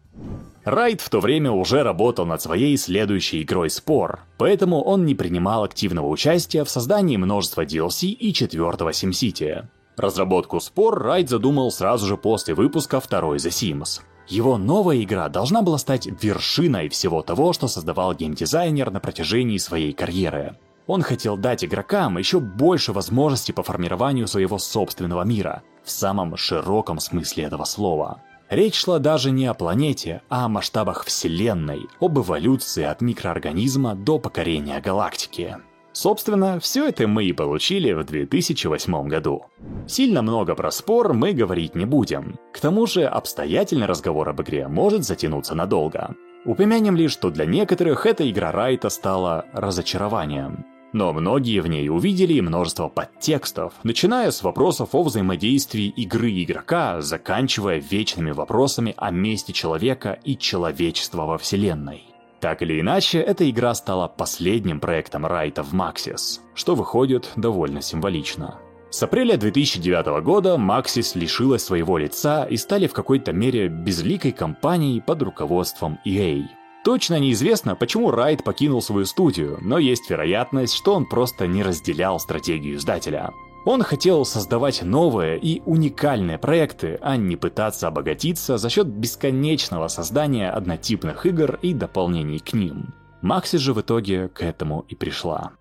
Райт 0.67 0.99
в 0.99 1.09
то 1.09 1.21
время 1.21 1.49
уже 1.53 1.81
работал 1.81 2.25
над 2.25 2.41
своей 2.41 2.75
следующей 2.75 3.43
игрой 3.43 3.69
Спор, 3.69 4.19
поэтому 4.37 4.83
он 4.83 5.05
не 5.05 5.15
принимал 5.15 5.63
активного 5.63 6.07
участия 6.07 6.65
в 6.65 6.69
создании 6.69 7.15
множества 7.15 7.63
DLC 7.63 8.07
и 8.07 8.33
четвертого 8.33 8.89
SimCity. 8.89 9.63
Разработку 9.95 10.59
Спор 10.59 11.01
Райт 11.01 11.29
задумал 11.29 11.71
сразу 11.71 12.05
же 12.05 12.17
после 12.17 12.53
выпуска 12.53 12.99
второй 12.99 13.37
The 13.37 13.49
Sims. 13.49 14.01
Его 14.27 14.57
новая 14.57 15.01
игра 15.01 15.29
должна 15.29 15.61
была 15.61 15.77
стать 15.77 16.09
вершиной 16.21 16.89
всего 16.89 17.21
того, 17.21 17.53
что 17.53 17.69
создавал 17.69 18.13
геймдизайнер 18.13 18.91
на 18.91 18.99
протяжении 18.99 19.59
своей 19.59 19.93
карьеры. 19.93 20.57
Он 20.85 21.01
хотел 21.01 21.37
дать 21.37 21.63
игрокам 21.63 22.17
еще 22.17 22.41
больше 22.41 22.91
возможностей 22.91 23.53
по 23.53 23.63
формированию 23.63 24.27
своего 24.27 24.57
собственного 24.57 25.23
мира, 25.23 25.63
в 25.85 25.91
самом 25.91 26.35
широком 26.35 26.99
смысле 26.99 27.45
этого 27.45 27.63
слова. 27.63 28.21
Речь 28.49 28.75
шла 28.75 28.99
даже 28.99 29.31
не 29.31 29.45
о 29.45 29.53
планете, 29.53 30.21
а 30.29 30.45
о 30.45 30.47
масштабах 30.47 31.03
Вселенной, 31.03 31.87
об 31.99 32.17
эволюции 32.17 32.83
от 32.83 33.01
микроорганизма 33.01 33.93
до 33.93 34.19
покорения 34.19 34.79
галактики. 34.79 35.57
Собственно, 35.91 36.59
все 36.59 36.87
это 36.87 37.07
мы 37.07 37.25
и 37.25 37.33
получили 37.33 37.91
в 37.91 38.03
2008 38.03 39.07
году. 39.07 39.45
Сильно 39.87 40.21
много 40.21 40.55
про 40.55 40.71
спор 40.71 41.13
мы 41.13 41.33
говорить 41.33 41.75
не 41.75 41.85
будем. 41.85 42.37
К 42.53 42.59
тому 42.59 42.85
же 42.85 43.03
обстоятельный 43.05 43.87
разговор 43.87 44.29
об 44.29 44.41
игре 44.41 44.67
может 44.67 45.03
затянуться 45.03 45.55
надолго. 45.55 46.15
Упомянем 46.45 46.95
лишь, 46.95 47.11
что 47.11 47.31
для 47.31 47.45
некоторых 47.45 48.05
эта 48.05 48.29
игра 48.29 48.51
Райта 48.51 48.89
стала 48.89 49.45
разочарованием. 49.53 50.65
Но 50.93 51.11
многие 51.13 51.59
в 51.59 51.67
ней 51.67 51.89
увидели 51.89 52.39
множество 52.39 52.87
подтекстов, 52.87 53.73
начиная 53.83 54.31
с 54.31 54.41
вопросов 54.41 54.89
о 54.93 55.03
взаимодействии 55.03 55.87
игры 55.87 56.31
и 56.31 56.43
игрока, 56.43 57.01
заканчивая 57.01 57.77
вечными 57.77 58.31
вопросами 58.31 58.93
о 58.97 59.11
месте 59.11 59.53
человека 59.53 60.17
и 60.23 60.37
человечества 60.37 61.25
во 61.25 61.37
вселенной. 61.37 62.03
Так 62.39 62.61
или 62.61 62.79
иначе, 62.79 63.19
эта 63.19 63.49
игра 63.49 63.73
стала 63.73 64.07
последним 64.07 64.79
проектом 64.79 65.25
Райта 65.25 65.63
в 65.63 65.73
Maxis, 65.73 66.39
что 66.53 66.75
выходит 66.75 67.31
довольно 67.35 67.81
символично. 67.81 68.59
С 68.89 69.03
апреля 69.03 69.35
2009 69.35 70.23
года 70.23 70.55
Maxis 70.55 71.19
лишилась 71.19 71.63
своего 71.63 71.97
лица 71.97 72.45
и 72.45 72.55
стали 72.55 72.87
в 72.87 72.93
какой-то 72.93 73.33
мере 73.33 73.67
безликой 73.67 74.31
компанией 74.31 75.01
под 75.01 75.23
руководством 75.23 75.99
EA. 76.05 76.45
Точно 76.87 77.19
неизвестно, 77.19 77.75
почему 77.75 78.11
Райт 78.11 78.45
покинул 78.45 78.81
свою 78.81 79.05
студию, 79.05 79.57
но 79.59 79.77
есть 79.77 80.09
вероятность, 80.09 80.73
что 80.73 80.93
он 80.93 81.05
просто 81.05 81.45
не 81.45 81.61
разделял 81.61 82.17
стратегию 82.17 82.77
издателя. 82.77 83.31
Он 83.65 83.83
хотел 83.83 84.23
создавать 84.23 84.83
новые 84.83 85.37
и 85.37 85.61
уникальные 85.65 86.37
проекты, 86.37 86.97
а 87.01 87.17
не 87.17 87.35
пытаться 87.35 87.89
обогатиться 87.89 88.57
за 88.57 88.69
счет 88.69 88.87
бесконечного 88.87 89.89
создания 89.89 90.49
однотипных 90.49 91.25
игр 91.25 91.59
и 91.61 91.73
дополнений 91.73 92.39
к 92.39 92.53
ним. 92.53 92.93
Макси 93.21 93.57
же 93.57 93.73
в 93.73 93.81
итоге 93.81 94.29
к 94.29 94.41
этому 94.41 94.85
и 94.87 94.95
пришла. 94.95 95.51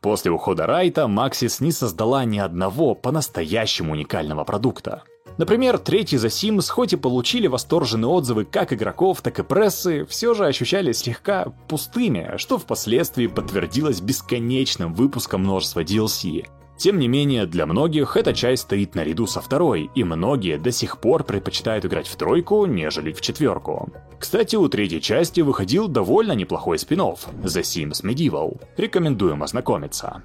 После 0.00 0.30
ухода 0.30 0.64
Райта 0.64 1.08
Максис 1.08 1.60
не 1.60 1.72
создала 1.72 2.24
ни 2.24 2.38
одного 2.38 2.94
по-настоящему 2.94 3.92
уникального 3.92 4.44
продукта. 4.44 5.02
Например, 5.36 5.78
третий 5.78 6.16
The 6.16 6.28
Sims, 6.28 6.70
хоть 6.70 6.92
и 6.92 6.96
получили 6.96 7.48
восторженные 7.48 8.08
отзывы 8.08 8.44
как 8.44 8.72
игроков, 8.72 9.20
так 9.20 9.38
и 9.40 9.42
прессы, 9.42 10.04
все 10.04 10.32
же 10.32 10.46
ощущались 10.46 10.98
слегка 10.98 11.46
пустыми, 11.68 12.34
что 12.36 12.56
впоследствии 12.56 13.26
подтвердилось 13.26 14.00
бесконечным 14.00 14.94
выпуском 14.94 15.40
множества 15.40 15.82
DLC. 15.82 16.46
Тем 16.76 16.98
не 16.98 17.08
менее, 17.08 17.46
для 17.46 17.66
многих 17.66 18.16
эта 18.16 18.34
часть 18.34 18.64
стоит 18.64 18.94
наряду 18.94 19.26
со 19.26 19.40
второй, 19.40 19.90
и 19.94 20.04
многие 20.04 20.58
до 20.58 20.72
сих 20.72 20.98
пор 20.98 21.24
предпочитают 21.24 21.84
играть 21.84 22.08
в 22.08 22.16
тройку, 22.16 22.66
нежели 22.66 23.12
в 23.12 23.20
четверку. 23.20 23.90
Кстати, 24.18 24.56
у 24.56 24.68
третьей 24.68 25.00
части 25.00 25.40
выходил 25.40 25.86
довольно 25.86 26.32
неплохой 26.32 26.78
спин 26.78 27.00
The 27.00 27.62
Sims 27.62 28.02
Medieval. 28.04 28.60
Рекомендуем 28.76 29.42
ознакомиться. 29.42 30.22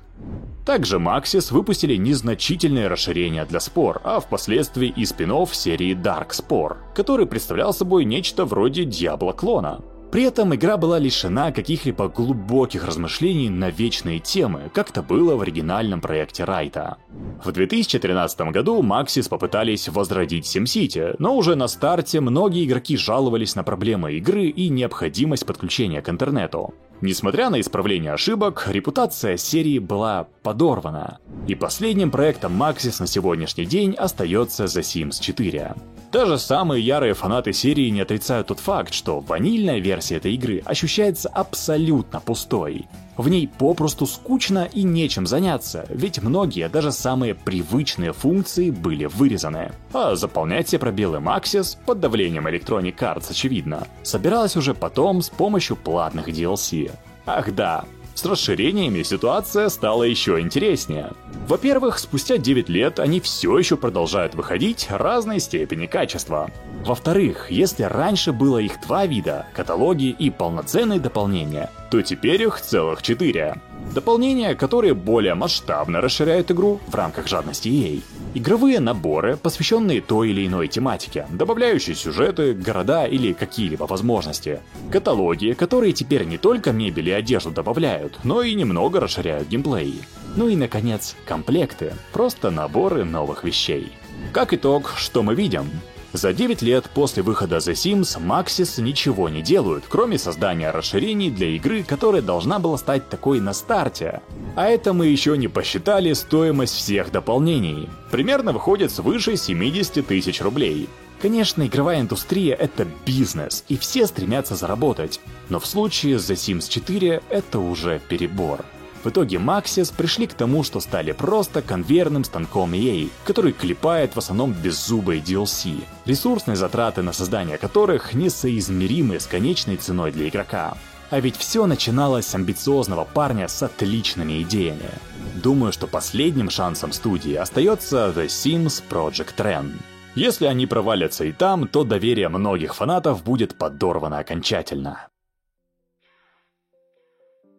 Также 0.65 0.97
Maxis 0.97 1.53
выпустили 1.53 1.95
незначительное 1.95 2.89
расширение 2.89 3.45
для 3.45 3.59
спор, 3.59 4.01
а 4.03 4.19
впоследствии 4.19 4.89
и 4.89 5.05
спин 5.05 5.45
серии 5.47 5.95
Dark 5.95 6.29
Spore, 6.29 6.77
который 6.95 7.25
представлял 7.25 7.73
собой 7.73 8.05
нечто 8.05 8.45
вроде 8.45 8.85
Диабло-клона. 8.85 9.81
При 10.11 10.23
этом 10.23 10.55
игра 10.55 10.77
была 10.77 10.97
лишена 10.97 11.51
каких-либо 11.51 12.09
глубоких 12.09 12.85
размышлений 12.85 13.49
на 13.49 13.69
вечные 13.69 14.19
темы, 14.19 14.71
как 14.73 14.89
это 14.89 15.03
было 15.03 15.35
в 15.35 15.41
оригинальном 15.41 16.01
проекте 16.01 16.45
Райта. 16.45 16.97
В 17.43 17.51
2013 17.51 18.41
году 18.51 18.81
Maxis 18.81 19.29
попытались 19.29 19.87
возродить 19.87 20.45
SimCity, 20.45 21.15
но 21.19 21.35
уже 21.35 21.55
на 21.55 21.67
старте 21.67 22.21
многие 22.21 22.65
игроки 22.65 22.97
жаловались 22.97 23.55
на 23.55 23.63
проблемы 23.63 24.13
игры 24.13 24.45
и 24.45 24.69
необходимость 24.69 25.45
подключения 25.45 26.01
к 26.01 26.09
интернету. 26.09 26.73
Несмотря 27.01 27.49
на 27.49 27.61
исправление 27.61 28.11
ошибок, 28.11 28.67
репутация 28.67 29.37
серии 29.37 29.79
была 29.79 30.27
подорвана. 30.43 31.19
И 31.47 31.55
последним 31.55 32.09
проектом 32.09 32.61
Maxis 32.61 32.99
на 32.99 33.07
сегодняшний 33.07 33.65
день 33.65 33.93
остается 33.93 34.65
The 34.65 34.81
Sims 34.81 35.21
4. 35.21 35.75
Даже 36.11 36.39
самые 36.39 36.83
ярые 36.83 37.13
фанаты 37.13 37.53
серии 37.53 37.89
не 37.89 38.01
отрицают 38.01 38.47
тот 38.47 38.59
факт, 38.59 38.93
что 38.93 39.19
ванильная 39.19 39.77
версия 39.77 40.15
этой 40.15 40.33
игры 40.33 40.63
ощущается 40.65 41.29
абсолютно 41.29 42.19
пустой. 42.19 42.87
В 43.15 43.29
ней 43.29 43.47
попросту 43.47 44.07
скучно 44.07 44.67
и 44.73 44.81
нечем 44.81 45.27
заняться, 45.27 45.85
ведь 45.89 46.21
многие, 46.23 46.67
даже 46.67 46.91
самые 46.91 47.35
привычные 47.35 48.13
функции 48.13 48.71
были 48.71 49.05
вырезаны. 49.05 49.71
А 49.93 50.15
заполнять 50.15 50.67
все 50.67 50.79
пробелы 50.79 51.19
Maxis 51.19 51.77
под 51.85 51.99
давлением 51.99 52.47
Electronic 52.47 52.97
Arts 52.97 53.29
очевидно, 53.29 53.85
собиралась 54.01 54.55
уже 54.55 54.73
потом 54.73 55.21
с 55.21 55.29
помощью 55.29 55.75
платных 55.75 56.29
DLC. 56.29 56.91
Ах 57.27 57.53
да, 57.53 57.85
с 58.19 58.25
расширениями 58.25 59.01
ситуация 59.03 59.69
стала 59.69 60.03
еще 60.03 60.41
интереснее. 60.41 61.13
Во-первых, 61.47 61.99
спустя 61.99 62.37
9 62.37 62.67
лет 62.67 62.99
они 62.99 63.21
все 63.21 63.57
еще 63.57 63.77
продолжают 63.77 64.35
выходить 64.35 64.87
разной 64.89 65.39
степени 65.39 65.85
качества. 65.85 66.51
Во-вторых, 66.85 67.49
если 67.49 67.83
раньше 67.83 68.33
было 68.33 68.57
их 68.57 68.81
два 68.81 69.05
вида– 69.05 69.47
каталоги 69.55 70.09
и 70.09 70.29
полноценные 70.29 70.99
дополнения, 70.99 71.71
то 71.89 72.01
теперь 72.01 72.43
их 72.43 72.59
целых 72.59 73.01
четыре. 73.01 73.61
Дополнения, 73.93 74.53
которые 74.55 74.93
более 74.93 75.33
масштабно 75.33 75.99
расширяют 75.99 76.51
игру 76.51 76.79
в 76.87 76.93
рамках 76.93 77.27
жадности 77.27 77.69
EA. 77.69 78.01
Игровые 78.35 78.79
наборы, 78.79 79.35
посвященные 79.37 80.01
той 80.01 80.29
или 80.29 80.45
иной 80.45 80.67
тематике, 80.67 81.25
добавляющие 81.31 81.95
сюжеты, 81.95 82.53
города 82.53 83.05
или 83.05 83.33
какие-либо 83.33 83.85
возможности. 83.85 84.59
Каталоги, 84.91 85.53
которые 85.53 85.93
теперь 85.93 86.25
не 86.25 86.37
только 86.37 86.71
мебель 86.71 87.09
и 87.09 87.13
одежду 87.13 87.49
добавляют, 87.49 88.19
но 88.23 88.43
и 88.43 88.53
немного 88.53 88.99
расширяют 88.99 89.47
геймплей. 89.47 90.01
Ну 90.35 90.47
и, 90.47 90.55
наконец, 90.55 91.15
комплекты, 91.25 91.93
просто 92.13 92.51
наборы 92.51 93.03
новых 93.03 93.43
вещей. 93.43 93.91
Как 94.31 94.53
итог, 94.53 94.93
что 94.95 95.23
мы 95.23 95.33
видим? 95.33 95.65
За 96.11 96.33
9 96.33 96.63
лет 96.63 96.89
после 96.93 97.21
выхода 97.21 97.57
The 97.57 97.73
Sims 97.73 98.19
Maxis 98.19 98.81
ничего 98.81 99.29
не 99.29 99.43
делают, 99.43 99.83
кроме 99.87 100.17
создания 100.17 100.71
расширений 100.71 101.29
для 101.29 101.49
игры, 101.49 101.83
которая 101.83 102.23
должна 102.23 102.57
была 102.57 102.79
стать 102.79 103.09
такой 103.09 103.39
на 103.39 103.53
старте. 103.53 104.21
А 104.55 104.67
это 104.67 104.93
мы 104.93 105.05
еще 105.05 105.37
не 105.37 105.47
посчитали 105.47 106.13
стоимость 106.13 106.73
всех 106.73 107.11
дополнений. 107.11 107.87
Примерно 108.09 108.53
выходит 108.53 108.91
свыше 108.91 109.37
70 109.37 110.05
тысяч 110.07 110.41
рублей. 110.41 110.89
Конечно, 111.21 111.67
игровая 111.67 112.01
индустрия— 112.01 112.55
это 112.59 112.87
бизнес, 113.05 113.63
и 113.67 113.77
все 113.77 114.07
стремятся 114.07 114.55
заработать. 114.55 115.19
Но 115.49 115.59
в 115.59 115.67
случае 115.67 116.17
с 116.17 116.27
The 116.29 116.35
Sims 116.35 116.69
4 116.69 117.21
это 117.29 117.59
уже 117.59 118.01
перебор. 118.09 118.65
В 119.03 119.09
итоге 119.09 119.37
Maxis 119.37 119.93
пришли 119.95 120.27
к 120.27 120.33
тому, 120.33 120.63
что 120.63 120.81
стали 120.81 121.13
просто 121.13 121.61
конвейерным 121.61 122.25
станком 122.25 122.73
EA, 122.73 123.09
который 123.23 123.53
клепает 123.53 124.15
в 124.15 124.17
основном 124.17 124.51
беззубые 124.51 125.21
DLC, 125.21 125.83
ресурсные 126.05 126.57
затраты 126.57 127.01
на 127.01 127.13
создание 127.13 127.57
которых 127.57 128.13
несоизмеримы 128.13 129.19
с 129.19 129.27
конечной 129.27 129.77
ценой 129.77 130.11
для 130.11 130.27
игрока. 130.27 130.77
А 131.09 131.19
ведь 131.21 131.37
все 131.37 131.65
начиналось 131.65 132.27
с 132.27 132.35
амбициозного 132.35 133.05
парня 133.05 133.47
с 133.47 133.63
отличными 133.63 134.41
идеями. 134.43 134.89
Думаю, 135.41 135.71
что 135.71 135.87
последним 135.87 136.49
шансом 136.49 136.91
студии 136.91 137.33
остается 137.33 138.13
The 138.15 138.27
Sims 138.27 138.83
Project 138.89 139.35
Ren. 139.37 139.71
Если 140.15 140.45
они 140.45 140.67
провалятся 140.67 141.23
и 141.23 141.31
там, 141.31 141.67
то 141.67 141.83
доверие 141.83 142.27
многих 142.29 142.75
фанатов 142.75 143.23
будет 143.23 143.55
подорвано 143.55 144.19
окончательно. 144.19 145.07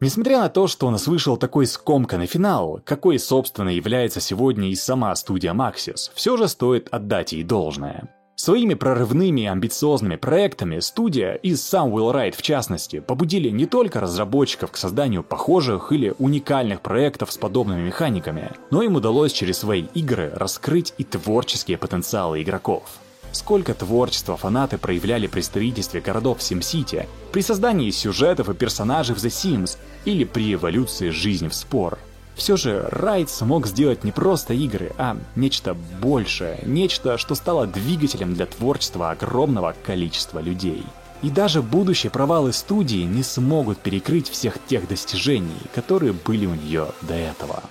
Несмотря 0.02 0.38
на 0.40 0.48
то, 0.48 0.66
что 0.66 0.86
у 0.86 0.90
нас 0.90 1.06
вышел 1.06 1.36
такой 1.36 1.66
скомканный 1.66 2.26
финал, 2.26 2.80
какой, 2.86 3.18
собственно, 3.18 3.68
является 3.68 4.18
сегодня 4.20 4.70
и 4.70 4.74
сама 4.74 5.14
студия 5.14 5.52
Maxis, 5.52 6.10
все 6.14 6.38
же 6.38 6.48
стоит 6.48 6.88
отдать 6.90 7.32
ей 7.32 7.42
должное. 7.42 8.08
Своими 8.34 8.72
прорывными 8.72 9.42
и 9.42 9.46
амбициозными 9.46 10.16
проектами 10.16 10.78
студия 10.78 11.34
и 11.34 11.54
сам 11.54 11.94
Will 11.94 12.14
Wright 12.14 12.34
в 12.34 12.40
частности 12.40 13.00
побудили 13.00 13.50
не 13.50 13.66
только 13.66 14.00
разработчиков 14.00 14.72
к 14.72 14.78
созданию 14.78 15.22
похожих 15.22 15.92
или 15.92 16.14
уникальных 16.18 16.80
проектов 16.80 17.30
с 17.30 17.36
подобными 17.36 17.82
механиками, 17.82 18.52
но 18.70 18.80
им 18.80 18.94
удалось 18.94 19.32
через 19.32 19.58
свои 19.58 19.82
игры 19.92 20.32
раскрыть 20.34 20.94
и 20.96 21.04
творческие 21.04 21.76
потенциалы 21.76 22.40
игроков. 22.40 22.84
Сколько 23.32 23.74
творчества 23.74 24.36
фанаты 24.36 24.76
проявляли 24.76 25.26
при 25.26 25.40
строительстве 25.40 26.00
городов 26.00 26.38
в 26.38 26.42
SimCity, 26.42 27.06
при 27.32 27.42
создании 27.42 27.90
сюжетов 27.90 28.48
и 28.48 28.54
персонажей 28.54 29.14
в 29.14 29.18
The 29.18 29.28
Sims 29.28 29.78
или 30.04 30.24
при 30.24 30.54
эволюции 30.54 31.10
жизни 31.10 31.48
в 31.48 31.54
Spore. 31.54 31.98
Все 32.34 32.56
же 32.56 32.88
Райт 32.90 33.28
смог 33.28 33.66
сделать 33.66 34.02
не 34.02 34.12
просто 34.12 34.54
игры, 34.54 34.92
а 34.96 35.16
нечто 35.36 35.76
большее, 36.00 36.60
нечто, 36.64 37.18
что 37.18 37.34
стало 37.34 37.66
двигателем 37.66 38.34
для 38.34 38.46
творчества 38.46 39.10
огромного 39.10 39.74
количества 39.84 40.38
людей. 40.38 40.82
И 41.22 41.28
даже 41.28 41.60
будущие 41.60 42.10
провалы 42.10 42.52
студии 42.52 43.02
не 43.02 43.22
смогут 43.22 43.78
перекрыть 43.78 44.30
всех 44.30 44.56
тех 44.66 44.88
достижений, 44.88 45.60
которые 45.74 46.14
были 46.14 46.46
у 46.46 46.54
нее 46.54 46.88
до 47.02 47.14
этого. 47.14 47.62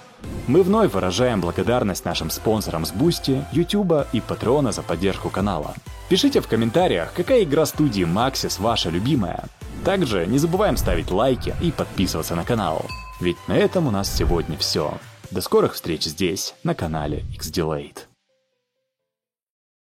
Мы 0.48 0.64
вновь 0.64 0.94
выражаем 0.94 1.42
благодарность 1.42 2.06
нашим 2.06 2.30
спонсорам 2.30 2.86
с 2.86 2.92
Бусти, 2.92 3.46
Ютуба 3.52 4.08
и 4.14 4.20
Патреона 4.20 4.72
за 4.72 4.82
поддержку 4.82 5.30
канала. 5.30 5.76
Пишите 6.10 6.42
в 6.42 6.48
комментариях, 6.48 7.14
какая 7.14 7.44
игра 7.44 7.66
студии 7.66 8.04
Maxis 8.04 8.60
ваша 8.60 8.90
любимая. 8.90 9.46
Также 9.86 10.26
не 10.26 10.40
забываем 10.40 10.76
ставить 10.76 11.12
лайки 11.12 11.56
и 11.62 11.72
подписываться 11.72 12.36
на 12.36 12.44
канал. 12.44 12.86
Ведь 13.22 13.38
на 13.48 13.54
этом 13.54 13.88
у 13.88 13.92
нас 13.92 14.12
сегодня 14.12 14.58
все. 14.58 14.98
До 15.32 15.42
скорых 15.42 15.76
встреч 15.76 16.06
здесь, 16.06 16.56
на 16.64 16.74
канале 16.74 17.26
X-Delayed. 17.36 18.09